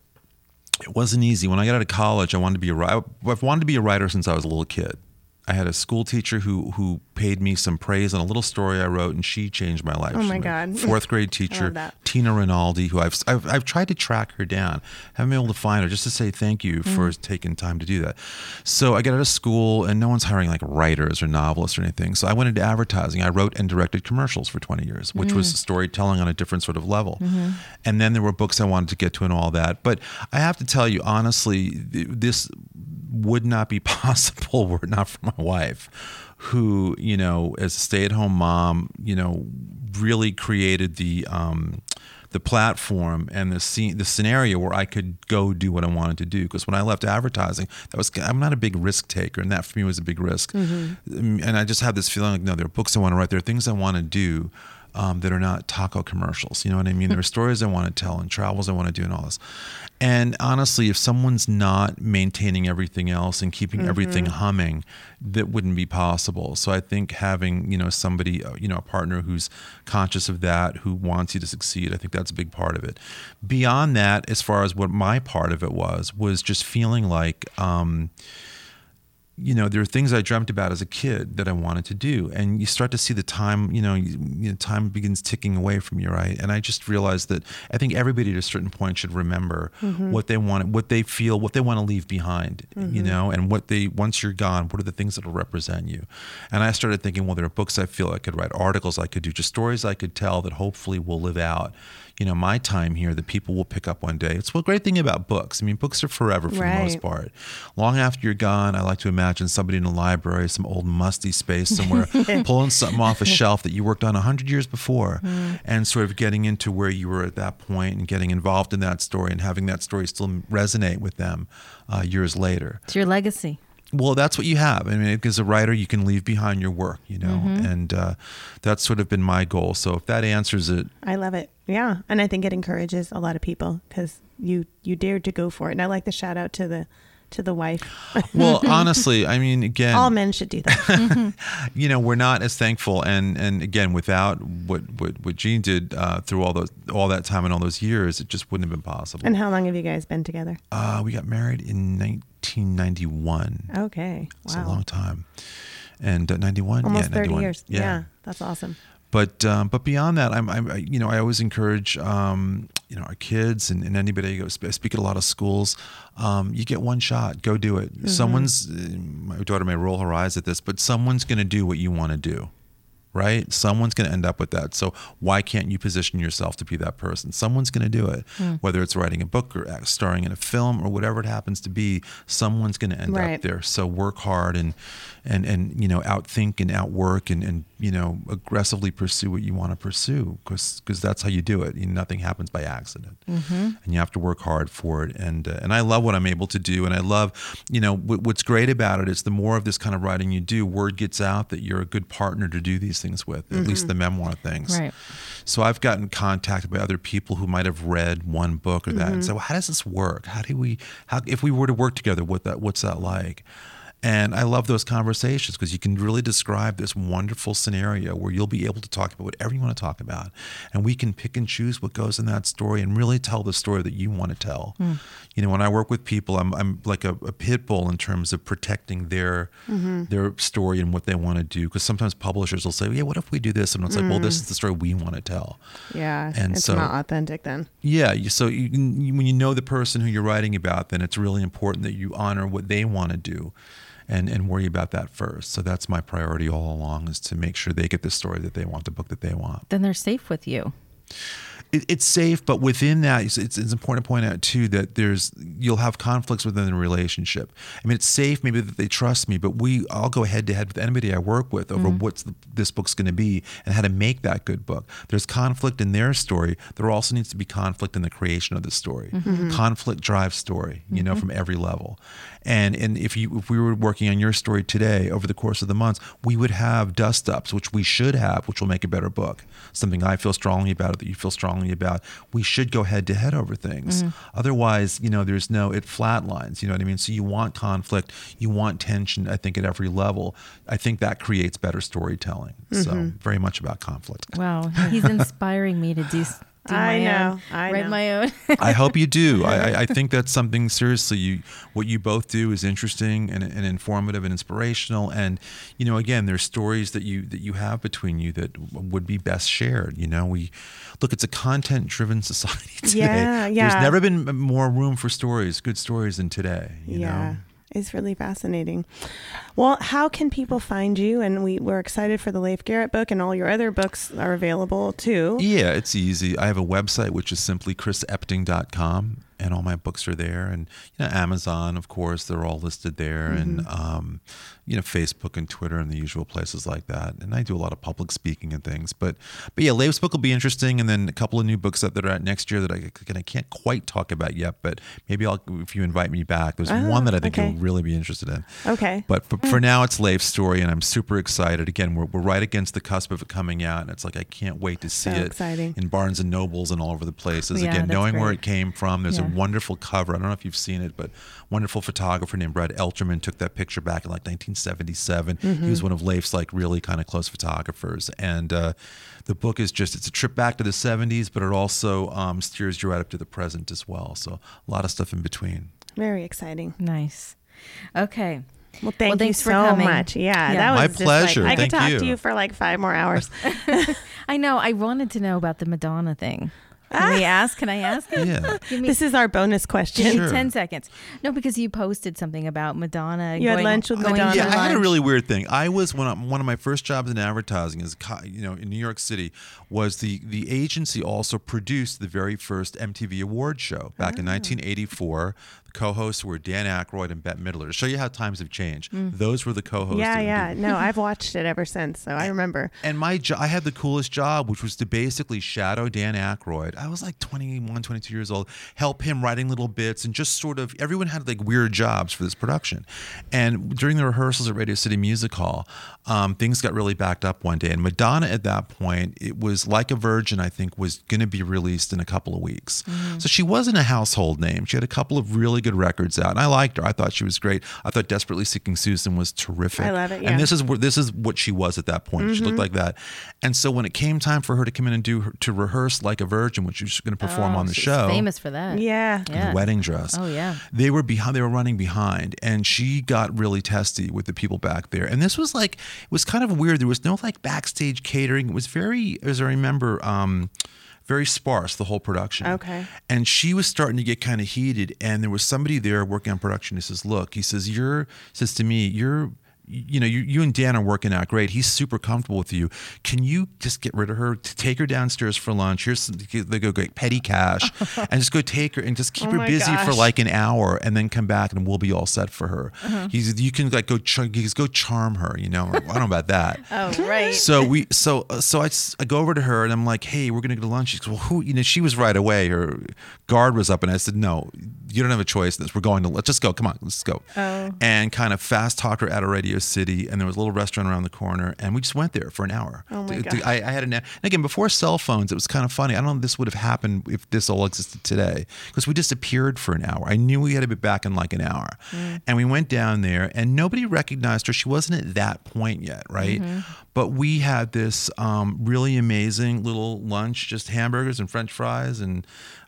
[0.81, 1.47] It wasn't easy.
[1.47, 3.05] When I got out of college, I wanted to be a writer.
[3.25, 4.97] I've wanted to be a writer since I was a little kid.
[5.45, 8.79] I had a school teacher who who paid me some praise on a little story
[8.81, 10.13] I wrote, and she changed my life.
[10.15, 10.79] Oh, my God.
[10.79, 11.91] Fourth grade teacher.
[12.05, 14.81] Tina Rinaldi, who I've, I've I've tried to track her down,
[15.15, 17.21] haven't been able to find her, just to say thank you for Mm.
[17.21, 18.15] taking time to do that.
[18.63, 21.81] So I get out of school, and no one's hiring like writers or novelists or
[21.81, 22.15] anything.
[22.15, 23.21] So I went into advertising.
[23.21, 25.35] I wrote and directed commercials for 20 years, which Mm.
[25.35, 27.17] was storytelling on a different sort of level.
[27.21, 27.49] Mm-hmm.
[27.83, 29.83] And then there were books I wanted to get to and all that.
[29.83, 29.99] But
[30.31, 32.49] I have to tell you honestly, this
[33.11, 35.89] would not be possible were it not for my wife,
[36.37, 39.45] who, you know, as a stay at home mom, you know,
[39.97, 41.81] really created the, um,
[42.31, 46.17] the platform and the scene, the scenario where I could go do what I wanted
[46.17, 46.43] to do.
[46.43, 49.65] Because when I left advertising, that was I'm not a big risk taker, and that
[49.65, 50.53] for me was a big risk.
[50.55, 53.17] Um, And I just had this feeling like, no, there are books I want to
[53.17, 54.49] write, there are things I want to do
[54.95, 56.65] um, that are not taco commercials.
[56.65, 57.09] You know what I mean?
[57.09, 59.23] There are stories I want to tell and travels I want to do and all
[59.23, 59.39] this.
[59.99, 64.83] And honestly, if someone's not maintaining everything else and keeping everything humming,
[65.21, 66.55] that wouldn't be possible.
[66.55, 69.49] So I think having you know somebody uh, you know a partner who's
[69.85, 72.83] conscious of that, who wants you to succeed, I think that's a big part of
[72.83, 72.99] it.
[73.45, 77.47] Beyond that, as far as what my part of it was, was just feeling like.
[77.57, 78.09] Um,
[79.35, 81.95] you know, there are things I dreamt about as a kid that I wanted to
[81.95, 83.71] do, and you start to see the time.
[83.71, 86.39] You know, you, you know, time begins ticking away from you, right?
[86.39, 90.11] And I just realized that I think everybody at a certain point should remember mm-hmm.
[90.11, 92.67] what they want, what they feel, what they want to leave behind.
[92.75, 93.03] You mm-hmm.
[93.05, 96.05] know, and what they once you're gone, what are the things that will represent you?
[96.51, 99.07] And I started thinking, well, there are books I feel I could write, articles I
[99.07, 101.73] could do, just stories I could tell that hopefully will live out.
[102.19, 104.35] You know, my time here that people will pick up one day.
[104.35, 105.63] It's one great thing about books.
[105.63, 107.31] I mean, books are forever for the most part.
[107.75, 111.31] Long after you're gone, I like to imagine somebody in a library, some old musty
[111.31, 112.05] space somewhere,
[112.45, 115.21] pulling something off a shelf that you worked on a hundred years before,
[115.65, 118.79] and sort of getting into where you were at that point and getting involved in
[118.81, 121.47] that story and having that story still resonate with them
[121.89, 122.79] uh, years later.
[122.83, 123.59] it's your legacy.
[123.93, 124.87] Well, that's what you have.
[124.87, 127.65] I mean, as a writer, you can leave behind your work, you know, Mm-hmm.
[127.65, 128.13] and uh,
[128.61, 129.73] that's sort of been my goal.
[129.75, 131.49] So if that answers it, I love it.
[131.67, 135.31] Yeah, and I think it encourages a lot of people because you you dared to
[135.31, 135.73] go for it.
[135.73, 136.87] And I like the shout out to the
[137.33, 137.81] to the wife.
[138.33, 141.33] well, honestly, I mean, again, All men should do that.
[141.75, 145.93] you know we're not as thankful and and again without what what, what Gene did
[145.93, 148.71] uh, through all those all that time and all those years it just wouldn't have
[148.71, 150.57] been possible and how long have you guys been together?
[150.71, 155.25] uh, we got married in 1991 Okay, wow, it's a long time
[155.99, 157.41] and uh, 91 almost yeah, thirty 91.
[157.41, 157.63] years.
[157.67, 158.03] Yeah.
[158.23, 158.75] that's awesome.
[159.13, 163.03] But um, but beyond that, I'm, I'm you know I always encourage um, you know
[163.03, 165.77] our kids and, and anybody who goes I speak at a lot of schools.
[166.17, 167.93] Um, you get one shot, go do it.
[167.93, 168.07] Mm-hmm.
[168.07, 171.63] Someone's uh, my daughter may roll her eyes at this, but someone's going to do
[171.63, 172.49] what you want to do.
[173.13, 173.51] Right?
[173.53, 174.73] Someone's going to end up with that.
[174.73, 177.31] So why can't you position yourself to be that person?
[177.31, 178.25] Someone's going to do it.
[178.37, 178.55] Hmm.
[178.61, 181.69] Whether it's writing a book or starring in a film or whatever it happens to
[181.69, 183.35] be, someone's going to end Right.
[183.35, 183.61] up there.
[183.61, 184.73] So work hard and
[185.25, 189.53] and and you know outthink and outwork and and you know aggressively pursue what you
[189.53, 191.75] want to pursue because because that's how you do it.
[191.75, 195.15] You know, nothing happens by accident, and you have to work hard for it.
[195.15, 197.31] And uh, and I love what I'm able to do, and I love
[197.69, 200.31] you know what, what's great about it is the more of this kind of writing
[200.31, 203.51] you do, word gets out that you're a good partner to do these things with.
[203.53, 203.87] At least mm-hmm.
[203.89, 204.79] the memoir things.
[204.79, 204.91] Right.
[205.45, 209.07] So I've gotten contacted by other people who might have read one book or that
[209.07, 209.21] and mm-hmm.
[209.21, 210.25] say, well, how does this work?
[210.25, 213.43] How do we, how, if we were to work together, what that, what's that like?
[214.03, 218.47] And I love those conversations because you can really describe this wonderful scenario where you'll
[218.47, 220.29] be able to talk about whatever you want to talk about.
[220.73, 223.53] And we can pick and choose what goes in that story and really tell the
[223.53, 224.75] story that you want to tell.
[224.77, 224.93] Hmm.
[225.35, 227.97] You know, when I work with people, I'm, I'm like a, a pit bull in
[227.97, 230.03] terms of protecting their mm-hmm.
[230.05, 231.69] their story and what they want to do.
[231.69, 233.73] Because sometimes publishers will say, yeah, what if we do this?
[233.73, 234.43] And it's like, well, this hmm.
[234.43, 235.59] is the story we want to tell.
[235.95, 237.69] Yeah, And it's so- not authentic then.
[237.81, 238.13] Yeah.
[238.27, 238.69] So you,
[239.13, 242.13] when you know the person who you're writing about, then it's really important that you
[242.15, 243.53] honor what they want to do
[244.07, 245.51] and, and worry about that first.
[245.51, 248.53] So that's my priority all along is to make sure they get the story that
[248.53, 249.69] they want, the book that they want.
[249.69, 250.73] Then they're safe with you.
[251.73, 255.31] It, it's safe, but within that, it's, it's, important to point out too that there's
[255.57, 257.51] you'll have conflicts within the relationship.
[257.83, 260.53] I mean, it's safe, maybe that they trust me, but we I'll go head to
[260.53, 261.97] head with anybody I work with over mm-hmm.
[261.97, 264.87] what's the, this book's going to be and how to make that good book.
[265.09, 266.57] There's conflict in their story.
[266.75, 269.09] There also needs to be conflict in the creation of the story.
[269.11, 269.29] Mm-hmm.
[269.33, 269.49] Mm-hmm.
[269.51, 271.99] Conflict drives story, you know, from every level.
[272.45, 275.61] And and if you if we were working on your story today over the course
[275.61, 278.83] of the months, we would have dust ups, which we should have, which will make
[278.83, 279.45] a better book.
[279.71, 282.01] Something I feel strongly about, that you feel strongly about.
[282.31, 284.03] We should go head to head over things.
[284.03, 284.37] Mm-hmm.
[284.37, 286.61] Otherwise, you know, there's no it flatlines.
[286.61, 286.97] You know what I mean?
[286.97, 289.27] So you want conflict, you want tension.
[289.27, 290.35] I think at every level.
[290.67, 292.53] I think that creates better storytelling.
[292.71, 293.17] So mm-hmm.
[293.17, 294.37] very much about conflict.
[294.37, 296.25] Wow, he's inspiring me to do.
[296.65, 297.89] S- do I my know, Own, I write know.
[297.89, 298.31] my own.
[298.59, 299.43] I hope you do.
[299.43, 301.17] I, I- I think that's something seriously.
[301.17, 301.39] You
[301.73, 305.09] what you both do is interesting and, and informative and inspirational.
[305.11, 305.39] And
[305.77, 309.17] you know, again, there's stories that you that you have between you that would be
[309.17, 309.97] best shared.
[309.97, 310.51] You know, we
[311.01, 311.11] look.
[311.13, 312.99] It's a content-driven society today.
[312.99, 313.69] Yeah, yeah.
[313.69, 316.71] There's never been more room for stories, good stories, than today.
[316.87, 317.07] You yeah.
[317.31, 317.35] know.
[317.73, 318.85] It's really fascinating.
[319.55, 321.21] Well, how can people find you?
[321.21, 324.33] And we, we're excited for the Leif Garrett book, and all your other books are
[324.33, 325.37] available too.
[325.39, 326.37] Yeah, it's easy.
[326.37, 330.69] I have a website which is simply chrisepting.com and all my books are there and
[330.97, 333.81] you know Amazon of course they're all listed there and mm-hmm.
[333.81, 334.21] um,
[334.65, 337.15] you know Facebook and Twitter and the usual places like that.
[337.21, 338.93] And I do a lot of public speaking and things.
[338.93, 339.17] But
[339.55, 341.93] but yeah, Leif's book will be interesting and then a couple of new books that,
[341.95, 344.79] that are out next year that I, I can't quite talk about yet, but
[345.09, 346.57] maybe I'll if you invite me back.
[346.57, 347.49] There's Oh, one that I think okay.
[347.49, 348.43] you'll really be interested in.
[348.65, 349.03] Okay.
[349.07, 349.49] But for, mm.
[349.49, 351.69] for now, it's Leif's story, and I'm super excited.
[351.69, 354.23] Again, we're, we're right against the cusp of it coming out, and it's like I
[354.23, 355.73] can't wait to see So it exciting.
[355.77, 357.61] in Barnes and Nobles and all over the places.
[357.61, 359.25] Yeah, Again, knowing where it came from, there's Yeah.
[359.25, 360.13] a wonderful cover.
[360.15, 361.09] I don't know if you've seen it, but
[361.49, 365.37] wonderful photographer named Brad Elterman took that picture back in like 1977.
[365.37, 368.73] He was one of Leif's like really kind of close photographers, and uh,
[369.25, 372.41] the book is just it's a trip back to the 70s, but it also um,
[372.41, 374.15] steers you right up to the present as well.
[374.15, 375.69] So a lot of stuff in between.
[375.95, 376.73] Very exciting.
[376.79, 377.35] nice.
[377.95, 378.41] Okay.
[378.81, 379.85] Well, thank you thanks for so coming.
[379.85, 380.15] much.
[380.15, 380.55] Yeah, Yeah.
[380.55, 381.43] that was My just pleasure.
[381.43, 381.99] Like, I could talk you.
[381.99, 383.29] to you for like five more hours.
[384.27, 384.57] I know.
[384.57, 386.49] I wanted to know about the Madonna thing.
[386.93, 387.57] Can we ask?
[387.57, 388.09] Can I ask?
[388.11, 388.57] Yeah.
[388.71, 390.11] Me, this is our bonus question.
[390.15, 390.29] Sure.
[390.29, 390.89] 10 seconds.
[391.23, 393.37] No, because you posted something about Madonna.
[393.37, 394.31] You had lunch with Madonna.
[394.31, 395.47] to Yeah, I had a really weird thing.
[395.49, 398.69] I was one of, one of my first jobs in advertising is you know in
[398.69, 399.31] New York City
[399.69, 404.19] was the the agency also produced the very first MTV award show back Ah.
[404.19, 405.35] in 1984.
[405.73, 407.67] Co-hosts were Dan Aykroyd and Bette Midler.
[407.67, 409.95] To show you how times have changed, those were the co-hosts.
[409.95, 409.99] Mm.
[409.99, 410.53] yeah, yeah.
[410.55, 412.71] No, I've watched it ever since, so I remember.
[412.83, 416.75] and my jo- I had the coolest job, which was to basically shadow Dan Aykroyd.
[416.77, 420.59] I was like 21, 22 years old, help him writing little bits, and just sort
[420.59, 422.85] of everyone had like weird jobs for this production.
[423.31, 425.67] And during the rehearsals at Radio City Music Hall,
[426.05, 427.71] um, things got really backed up one day.
[427.71, 431.27] And Madonna at that point, it was like a Virgin, I think, was going to
[431.27, 432.83] be released in a couple of weeks.
[433.17, 434.65] So she wasn't a household name.
[434.65, 436.85] She had a couple of really good records out, and I liked her.
[436.85, 437.63] I thought she was great.
[437.83, 439.85] I thought Desperately Seeking Susan was terrific.
[439.85, 440.29] I love it, yeah.
[440.31, 442.29] And this is where this is what she was at that point.
[442.29, 442.45] She Mm-hmm.
[442.45, 442.97] looked like that.
[443.41, 445.51] And so when it came time for her to come in and do her, to
[445.51, 448.07] rehearse like a virgin, which she was going to perform Oh, on the she's show,
[448.09, 448.79] famous for that.
[448.79, 449.23] Yeah.
[449.29, 449.49] Yeah.
[449.49, 450.15] the wedding dress.
[450.17, 450.55] Oh, yeah.
[450.71, 451.35] They were behind.
[451.35, 455.05] They were running behind, and she got really testy with the people back there.
[455.05, 456.79] And this was like it was kind of weird.
[456.79, 458.49] There was no like backstage catering.
[458.49, 460.03] It was very, as I remember.
[460.05, 460.49] um
[461.05, 462.85] very sparse the whole production Okay.
[463.09, 466.31] and she was starting to get kind of heated and there was somebody there working
[466.31, 469.31] on production he says look he says you're says to me you're
[469.65, 472.69] you know you, you and dan are working out great he's super comfortable with you
[473.03, 476.59] can you just get rid of her take her downstairs for lunch here's some, they
[476.59, 479.75] go get petty cash and just go take her and just keep Oh her busy
[479.85, 482.71] for like an hour and then come back and we'll be all set for her
[482.83, 483.07] Uh-huh.
[483.09, 483.97] he's you can like go
[484.33, 487.33] he's go charm her you know i don't know about that Oh, right.
[487.33, 490.41] so we so so I, I go over to her and I'm like, hey, we're
[490.41, 490.89] gonna go to lunch.
[490.89, 491.41] She goes, well, who?
[491.41, 492.47] You know, she was right away.
[492.49, 492.79] Her
[493.27, 494.49] guard was up, and I said, no,
[494.91, 495.57] you don't have a choice.
[495.57, 496.09] in This we're going to.
[496.09, 496.51] Let's just go.
[496.53, 497.21] Come on, let's go.
[497.37, 497.71] Oh.
[497.81, 500.51] And kind of fast talked her out of Radio City, and there was a little
[500.53, 502.85] restaurant around the corner, and we just went there for an hour.
[502.91, 505.31] Oh my To- to- I, I had an and again before cell phones.
[505.31, 505.93] It was kind of funny.
[505.93, 508.93] I don't know if this would have happened if this all existed today because we
[508.93, 510.03] disappeared for an hour.
[510.07, 512.21] I knew we had to be back in like an hour, Mm.
[512.27, 514.53] and we went down there, and nobody recognized her.
[514.53, 516.41] She wasn't at that point yet, right?
[516.41, 516.59] Mm-hmm.
[516.95, 522.25] But we had this um, really amazing little lunch, just hamburgers and French fries, and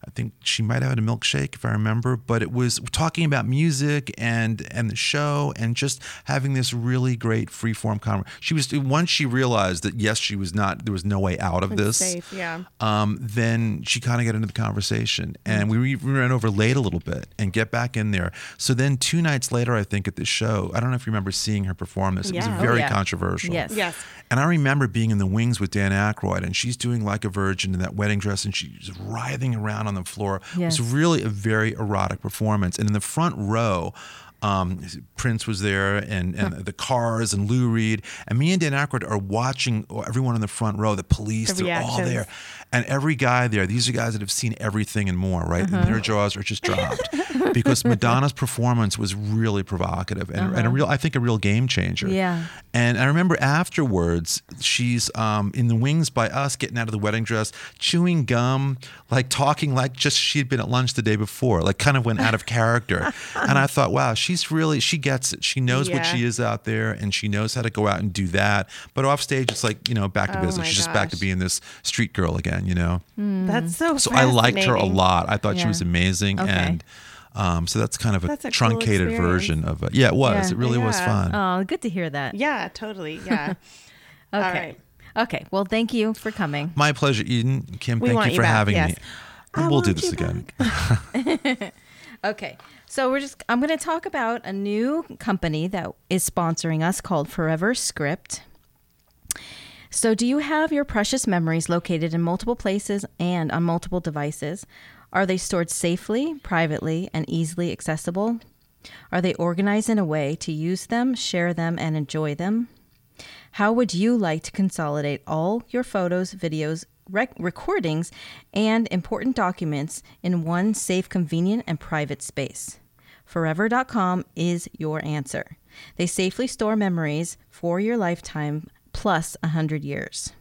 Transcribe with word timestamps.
I 0.08 0.12
think 0.12 0.34
she 0.44 0.62
might 0.62 0.82
have 0.82 0.90
had 0.92 1.00
a 1.00 1.02
milkshake 1.02 1.56
if 1.56 1.66
I 1.66 1.72
remember. 1.72 2.16
but 2.16 2.42
it 2.42 2.52
was 2.52 2.80
talking 2.92 3.26
about 3.26 3.48
music 3.48 4.14
and 4.18 4.66
and 4.72 4.90
the 4.90 4.96
show 4.96 5.54
and 5.58 5.76
just 5.76 6.02
having 6.26 6.54
this 6.54 6.74
really 6.74 7.16
great 7.16 7.50
free 7.50 7.74
form 7.74 8.00
conversation. 8.00 8.38
She 8.42 8.54
was 8.54 8.72
once 8.74 9.10
she 9.10 9.26
realized 9.26 9.84
that 9.84 10.00
yes, 10.00 10.18
she 10.20 10.36
was 10.36 10.54
not 10.54 10.86
there 10.86 10.94
was 10.94 11.04
no 11.06 11.20
way 11.20 11.38
out 11.40 11.64
of 11.64 11.76
this. 11.78 11.98
safe, 11.98 12.32
yeah. 12.32 12.64
Um, 12.80 13.18
then 13.20 13.84
she 13.84 14.00
kind 14.00 14.20
of 14.22 14.26
got 14.28 14.36
into 14.36 14.48
the 14.48 14.54
conversation, 14.54 15.36
and 15.46 15.70
we, 15.70 15.78
we 15.80 15.96
ran 15.96 16.32
over 16.32 16.50
late 16.50 16.76
a 16.76 16.80
little 16.82 17.00
bit 17.00 17.28
and 17.40 17.52
get 17.52 17.72
back 17.72 17.98
in 17.98 18.12
there. 18.12 18.32
So 18.58 18.74
then 18.76 18.98
two 18.98 19.22
nights 19.22 19.52
later, 19.52 19.76
I 19.76 19.84
think 19.84 20.08
at 20.08 20.16
the 20.16 20.26
show, 20.26 20.72
I 20.74 20.80
don't 20.80 20.90
know 20.92 20.96
if 20.96 21.08
you 21.08 21.12
remember 21.12 21.32
seeing 21.32 21.64
her 21.66 21.74
perform 21.74 22.16
this. 22.16 22.30
It 22.30 22.36
Yeah. 22.36 22.48
was 22.52 22.60
Oh, 22.60 22.62
very 22.62 22.80
yeah. 22.80 22.90
controversial. 22.90 23.54
Yes. 23.54 23.72
Yes. 23.76 23.96
And 24.30 24.40
I 24.40 24.46
remember 24.46 24.88
being 24.88 25.12
in 25.12 25.18
the 25.18 25.26
wings 25.26 25.60
with 25.60 25.72
Dan 25.72 25.92
Aykroyd, 25.92 26.44
and 26.44 26.56
she's 26.56 26.78
doing 26.78 27.04
like 27.04 27.26
a 27.26 27.30
virgin 27.30 27.74
in 27.74 27.80
that 27.80 27.96
wedding 27.96 28.20
dress, 28.20 28.46
and 28.46 28.56
she's 28.56 28.92
writhing 29.00 29.56
around 29.56 29.88
on 29.88 29.95
the 29.96 30.04
floor. 30.04 30.42
Yes. 30.58 30.78
It 30.78 30.82
was 30.82 30.94
really 30.94 31.24
a 31.24 31.30
very 31.30 31.74
erotic 31.74 32.22
performance. 32.22 32.78
And 32.78 32.88
in 32.88 32.94
the 32.94 33.02
front 33.02 33.36
row, 33.38 33.94
um, 34.42 34.82
Prince 35.18 35.48
was 35.48 35.62
there, 35.62 35.98
and, 35.98 36.36
and 36.36 36.66
the 36.66 36.74
Cars, 36.74 37.34
and 37.34 37.50
Lou 37.50 37.68
Reed, 37.68 38.04
and 38.28 38.38
me 38.38 38.52
and 38.52 38.62
Dan 38.62 38.74
Aykroyd 38.74 39.10
are 39.10 39.18
watching 39.18 39.88
everyone 40.06 40.36
in 40.36 40.42
the 40.42 40.48
front 40.48 40.78
row. 40.78 40.94
The 40.94 41.04
police, 41.04 41.52
The 41.54 41.64
they're 41.64 41.82
all 41.82 41.98
there, 41.98 42.28
and 42.72 42.86
every 42.86 43.16
guy 43.16 43.48
there. 43.48 43.66
These 43.66 43.88
are 43.90 43.92
guys 43.92 44.14
that 44.14 44.22
have 44.22 44.32
seen 44.32 44.56
everything 44.60 45.10
and 45.10 45.18
more, 45.18 45.44
right? 45.44 45.70
And 45.70 45.88
their 45.88 46.00
jaws 46.00 46.36
are 46.36 46.44
just 46.44 46.64
dropped 46.64 47.10
because 47.54 47.86
Madonna's 47.86 48.34
performance 48.34 48.98
was 48.98 49.16
really 49.16 49.64
provocative 49.64 50.30
and, 50.30 50.56
and 50.56 50.68
a 50.68 50.70
real, 50.70 50.86
I 50.86 50.98
think, 50.98 51.16
a 51.16 51.20
real 51.20 51.38
game 51.38 51.68
changer. 51.68 52.08
Yeah. 52.08 52.46
And 52.74 52.98
I 52.98 53.06
remember 53.06 53.38
afterwards, 53.40 54.44
she's 54.60 55.10
um, 55.16 55.52
in 55.56 55.68
the 55.68 55.76
wings 55.76 56.10
by 56.10 56.28
us, 56.28 56.56
getting 56.56 56.78
out 56.78 56.88
of 56.88 56.92
the 56.92 56.98
wedding 56.98 57.24
dress, 57.24 57.52
chewing 57.80 58.26
gum, 58.26 58.78
like 59.10 59.30
talking 59.30 59.74
like 59.74 59.94
just 59.94 60.18
she'd 60.18 60.50
been 60.50 60.60
at 60.60 60.70
lunch 60.70 60.94
the 60.94 61.02
day 61.02 61.16
before, 61.16 61.62
like 61.62 61.78
kind 61.78 61.96
of 61.96 62.06
went 62.06 62.20
out 62.20 62.34
of 62.34 62.46
character. 62.46 63.14
and 63.36 63.58
I 63.58 63.68
thought, 63.68 63.92
wow, 63.92 64.14
she's 64.14 64.52
really, 64.52 64.80
she 64.80 64.98
gets 64.98 65.34
it. 65.34 65.44
She 65.44 65.62
knows 65.62 65.90
what 65.90 66.06
she 66.06 66.24
is 66.24 66.40
out 66.40 66.66
there 66.66 66.92
and 66.92 67.14
she 67.14 67.28
knows 67.28 67.54
how 67.54 67.62
to 67.62 67.70
go 67.70 67.88
out 67.88 68.00
and 68.00 68.12
do 68.12 68.28
that. 68.28 68.70
But 68.94 69.06
off 69.06 69.22
stage, 69.22 69.52
it's 69.52 69.64
like, 69.64 69.88
you 69.88 69.96
know, 69.96 70.08
back 70.08 70.32
to 70.34 70.40
Oh 70.40 70.46
business. 70.46 70.68
She's 70.68 70.78
just 70.78 70.94
back 70.94 71.10
to 71.10 71.18
being 71.18 71.40
this 71.40 71.62
street 71.84 72.14
girl 72.14 72.36
again, 72.38 72.65
you 72.66 72.76
know? 72.76 73.02
That's 73.18 73.76
so. 73.76 73.98
So 73.98 74.12
I 74.14 74.26
liked 74.26 74.64
her 74.64 74.76
a 74.76 74.86
lot. 74.86 75.30
I 75.30 75.38
thought 75.38 75.58
she 75.58 75.68
was 75.68 75.82
amazing. 75.82 76.40
Okay. 76.40 76.52
And, 76.52 76.84
um, 77.36 77.68
so 77.68 77.80
that's 77.80 77.98
kind 77.98 78.16
of 78.16 78.24
a, 78.24 78.34
a 78.46 78.52
truncated 78.52 79.10
experience. 79.10 79.18
version 79.20 79.66
of 79.66 79.84
it. 79.84 79.94
Yeah, 79.94 80.08
it 80.08 80.16
was. 80.16 80.50
Yeah. 80.52 80.56
It 80.56 80.60
really 80.60 80.78
was 80.78 81.00
fun. 81.00 81.36
Oh, 81.36 81.64
good 81.66 81.82
to 81.82 81.90
hear 81.90 82.10
that. 82.10 82.36
Yeah, 82.36 82.70
totally. 82.74 83.20
Yeah. 83.26 83.54
Okay. 84.34 84.44
All 84.46 84.54
right. 84.54 84.80
Okay. 85.16 85.46
Well, 85.50 85.64
thank 85.64 85.94
you 85.94 86.14
for 86.14 86.30
coming. 86.30 86.74
My 86.76 86.92
pleasure, 86.92 87.24
Eden. 87.26 87.62
Kim, 87.80 88.00
We 88.00 88.10
thank 88.10 88.26
you 88.26 88.32
you 88.32 88.36
for 88.36 88.42
back, 88.42 88.54
having 88.54 88.76
yes. 88.76 88.90
me. 88.90 88.96
I 89.54 89.68
we'll 89.70 89.80
do 89.80 89.94
this 89.94 90.12
again. 90.12 90.48
Okay. 92.26 92.58
So 92.88 93.12
we're 93.12 93.20
just 93.20 93.44
I'm 93.48 93.60
going 93.60 93.78
to 93.78 93.84
talk 93.84 94.08
about 94.08 94.42
a 94.46 94.52
new 94.52 95.06
company 95.20 95.68
that 95.68 95.92
is 96.10 96.28
sponsoring 96.28 96.82
us 96.82 97.00
called 97.00 97.30
Forever 97.30 97.76
Script. 97.76 98.42
So 99.96 100.14
do 100.14 100.28
you 100.28 100.40
have 100.40 100.74
your 100.74 100.84
precious 100.84 101.26
memories 101.26 101.70
located 101.70 102.14
in 102.14 102.22
multiple 102.22 102.58
places 102.58 103.06
and 103.18 103.50
on 103.50 103.64
multiple 103.64 104.02
devices? 104.02 104.66
Are 105.14 105.26
they 105.26 105.38
stored 105.38 105.70
safely, 105.70 106.34
privately, 106.44 107.10
and 107.14 107.24
easily 107.30 107.72
accessible? 107.72 108.42
Are 109.10 109.22
they 109.22 109.36
organized 109.36 109.90
in 109.90 109.98
a 109.98 110.04
way 110.04 110.36
to 110.42 110.52
use 110.52 110.88
them, 110.88 111.16
share 111.16 111.54
them, 111.54 111.80
and 111.80 111.96
enjoy 111.96 112.36
them? 112.36 112.68
How 113.52 113.72
would 113.72 113.94
you 113.94 114.18
like 114.18 114.44
to 114.44 114.52
consolidate 114.52 115.22
all 115.26 115.64
your 115.70 115.86
photos, 115.86 116.34
videos, 116.34 116.84
rec- 117.10 117.32
recordings, 117.40 118.12
and 118.54 118.90
important 118.92 119.38
documents 119.38 120.04
in 120.22 120.44
one 120.44 120.74
safe, 120.74 121.08
convenient, 121.08 121.64
and 121.66 121.80
private 121.80 122.22
space? 122.22 122.80
Forever.com 123.24 124.26
is 124.36 124.68
your 124.78 125.04
answer. 125.06 125.56
They 125.96 126.06
safely 126.06 126.48
store 126.48 126.76
memories 126.76 127.38
for 127.50 127.80
your 127.80 127.96
lifetime 127.96 128.68
plus 128.96 129.38
100 129.42 129.84
years. 129.84 130.34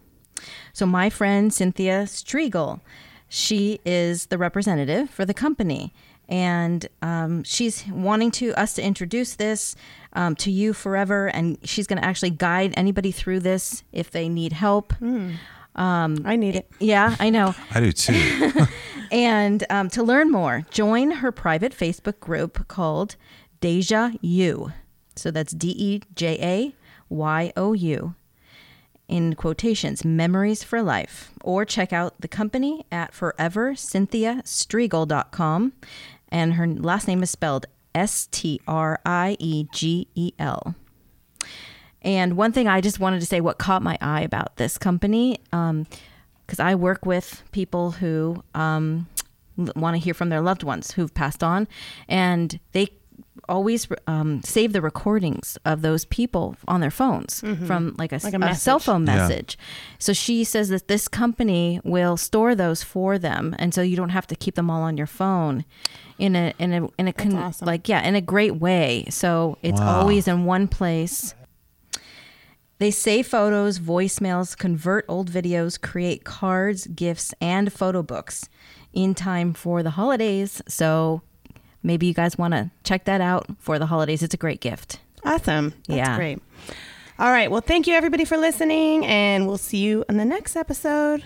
So, 0.72 0.86
my 0.86 1.10
friend 1.10 1.52
Cynthia 1.52 2.04
Striegel, 2.04 2.80
she 3.28 3.80
is 3.84 4.26
the 4.26 4.38
representative 4.38 5.10
for 5.10 5.24
the 5.24 5.34
company. 5.34 5.92
And 6.26 6.88
um, 7.02 7.44
she's 7.44 7.86
wanting 7.86 8.30
to 8.32 8.54
us 8.54 8.72
to 8.74 8.82
introduce 8.82 9.34
this 9.36 9.76
um, 10.14 10.34
to 10.36 10.50
you 10.50 10.72
forever, 10.72 11.26
and 11.26 11.58
she's 11.64 11.86
going 11.86 12.00
to 12.00 12.04
actually 12.04 12.30
guide 12.30 12.72
anybody 12.78 13.12
through 13.12 13.40
this 13.40 13.84
if 13.92 14.10
they 14.10 14.30
need 14.30 14.54
help. 14.54 14.94
I 16.24 16.36
need 16.36 16.56
it. 16.56 16.70
Yeah, 16.78 17.14
I 17.20 17.28
know. 17.28 17.54
I 17.72 17.80
do 17.80 17.92
too. 17.92 18.50
And 19.14 19.64
um, 19.70 19.90
to 19.90 20.02
learn 20.02 20.32
more, 20.32 20.64
join 20.70 21.12
her 21.12 21.30
private 21.30 21.72
Facebook 21.72 22.18
group 22.18 22.66
called 22.66 23.14
Deja 23.60 24.10
You. 24.20 24.72
So 25.14 25.30
that's 25.30 25.52
D 25.52 25.72
E 25.78 26.00
J 26.16 26.38
A 26.42 26.74
Y 27.08 27.52
O 27.56 27.74
U. 27.74 28.14
In 29.14 29.34
quotations, 29.34 30.04
Memories 30.04 30.64
for 30.64 30.82
Life. 30.82 31.30
Or 31.44 31.64
check 31.64 31.92
out 31.92 32.20
the 32.20 32.26
company 32.26 32.84
at 32.90 33.12
forevercynthiastriegel.com. 33.12 35.72
And 36.30 36.54
her 36.54 36.66
last 36.66 37.06
name 37.06 37.22
is 37.22 37.30
spelled 37.30 37.66
S 37.94 38.26
T 38.32 38.60
R 38.66 38.98
I 39.06 39.36
E 39.38 39.68
G 39.70 40.08
E 40.16 40.32
L. 40.40 40.74
And 42.02 42.36
one 42.36 42.50
thing 42.50 42.66
I 42.66 42.80
just 42.80 42.98
wanted 42.98 43.20
to 43.20 43.26
say 43.26 43.40
what 43.40 43.58
caught 43.58 43.82
my 43.82 43.96
eye 44.00 44.22
about 44.22 44.56
this 44.56 44.78
company, 44.78 45.38
because 45.52 46.58
I 46.58 46.74
work 46.74 47.06
with 47.06 47.44
people 47.52 47.92
who 47.92 48.42
um, 48.52 49.06
want 49.56 49.94
to 49.94 50.02
hear 50.02 50.14
from 50.14 50.28
their 50.28 50.40
loved 50.40 50.64
ones 50.64 50.90
who've 50.90 51.14
passed 51.14 51.44
on, 51.44 51.68
and 52.08 52.58
they 52.72 52.88
always 53.48 53.88
um, 54.06 54.42
save 54.42 54.72
the 54.72 54.80
recordings 54.80 55.58
of 55.64 55.82
those 55.82 56.04
people 56.04 56.56
on 56.68 56.80
their 56.80 56.90
phones 56.90 57.40
from 57.66 57.94
like 57.98 58.12
a, 58.12 58.20
Like 58.22 58.34
a 58.34 58.38
a 58.38 58.54
cell 58.54 58.76
message. 58.76 58.86
phone 58.86 59.06
Yeah. 59.06 59.16
message. 59.16 59.58
So 59.98 60.12
she 60.12 60.44
says 60.44 60.68
that 60.68 60.88
this 60.88 61.08
company 61.08 61.80
will 61.84 62.16
store 62.16 62.54
those 62.54 62.82
for 62.82 63.18
them, 63.18 63.54
and 63.58 63.74
so 63.74 63.82
you 63.82 63.96
don't 63.96 64.10
have 64.10 64.26
to 64.28 64.36
keep 64.36 64.54
them 64.54 64.70
all 64.70 64.82
on 64.82 64.96
your 64.96 65.06
phone. 65.08 65.64
In 66.16 66.36
a 66.36 66.54
in 66.60 66.72
a 66.72 66.88
in 66.96 67.08
a 67.08 67.12
con- 67.12 67.34
awesome. 67.34 67.66
like 67.66 67.88
yeah 67.88 68.00
in 68.06 68.14
a 68.14 68.20
great 68.20 68.56
way. 68.56 69.04
So 69.10 69.58
it's 69.62 69.80
Wow. 69.80 70.00
always 70.00 70.28
in 70.28 70.44
one 70.44 70.68
place. 70.68 71.34
They 72.78 72.90
save 72.90 73.26
photos, 73.26 73.78
voicemails, 73.78 74.56
convert 74.56 75.04
old 75.08 75.30
videos, 75.30 75.80
create 75.80 76.24
cards, 76.24 76.86
gifts, 76.88 77.32
and 77.40 77.72
photo 77.72 78.02
books 78.02 78.48
in 78.92 79.14
time 79.14 79.54
for 79.54 79.82
the 79.82 79.90
holidays. 79.90 80.60
So 80.68 81.22
maybe 81.84 82.06
you 82.06 82.14
guys 82.14 82.36
want 82.36 82.52
to 82.54 82.70
check 82.82 83.04
that 83.04 83.20
out 83.20 83.46
for 83.60 83.78
the 83.78 83.86
holidays. 83.86 84.22
It's 84.22 84.34
a 84.34 84.38
great 84.38 84.60
gift. 84.60 84.98
Awesome. 85.24 85.74
That's 85.86 85.96
Yeah. 85.98 86.16
great. 86.16 86.42
All 87.18 87.30
right. 87.30 87.48
Well, 87.50 87.60
thank 87.60 87.86
you 87.86 87.94
everybody 87.94 88.24
for 88.24 88.36
listening, 88.36 89.06
and 89.06 89.46
we'll 89.46 89.58
see 89.58 89.78
you 89.78 90.04
in 90.08 90.16
the 90.16 90.24
next 90.24 90.56
episode. 90.56 91.22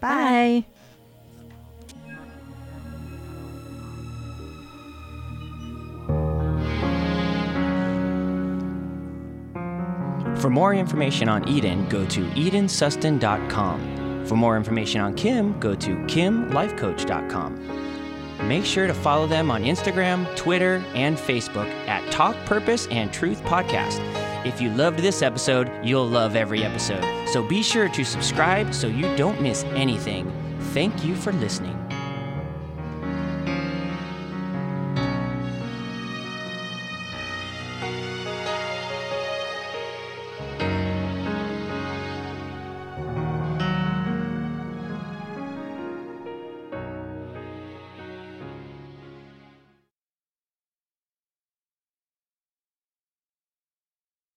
Bye. 0.00 0.64
Bye. 0.64 0.64
For 10.40 10.48
more 10.48 10.72
information 10.74 11.28
on 11.28 11.46
Eden, 11.48 11.86
go 11.88 12.04
to 12.06 12.20
edensuston.com. 12.30 14.24
For 14.26 14.36
more 14.36 14.56
information 14.56 15.00
on 15.02 15.14
Kim, 15.14 15.58
go 15.60 15.74
to 15.74 15.90
kimlifecoach.com. 16.06 17.89
Make 18.50 18.64
sure 18.64 18.88
to 18.88 18.94
follow 18.94 19.28
them 19.28 19.48
on 19.48 19.62
Instagram, 19.62 20.26
Twitter, 20.34 20.84
and 20.96 21.16
Facebook 21.16 21.68
at 21.86 22.10
Talk 22.10 22.34
Purpose 22.46 22.88
and 22.88 23.12
Truth 23.12 23.40
Podcast. 23.44 24.00
If 24.44 24.60
you 24.60 24.70
loved 24.70 24.98
this 24.98 25.22
episode, 25.22 25.70
you'll 25.84 26.08
love 26.08 26.34
every 26.34 26.64
episode. 26.64 27.04
So 27.28 27.44
be 27.44 27.62
sure 27.62 27.88
to 27.90 28.04
subscribe 28.04 28.74
so 28.74 28.88
you 28.88 29.02
don't 29.14 29.40
miss 29.40 29.62
anything. 29.76 30.32
Thank 30.74 31.04
you 31.04 31.14
for 31.14 31.30
listening. 31.30 31.79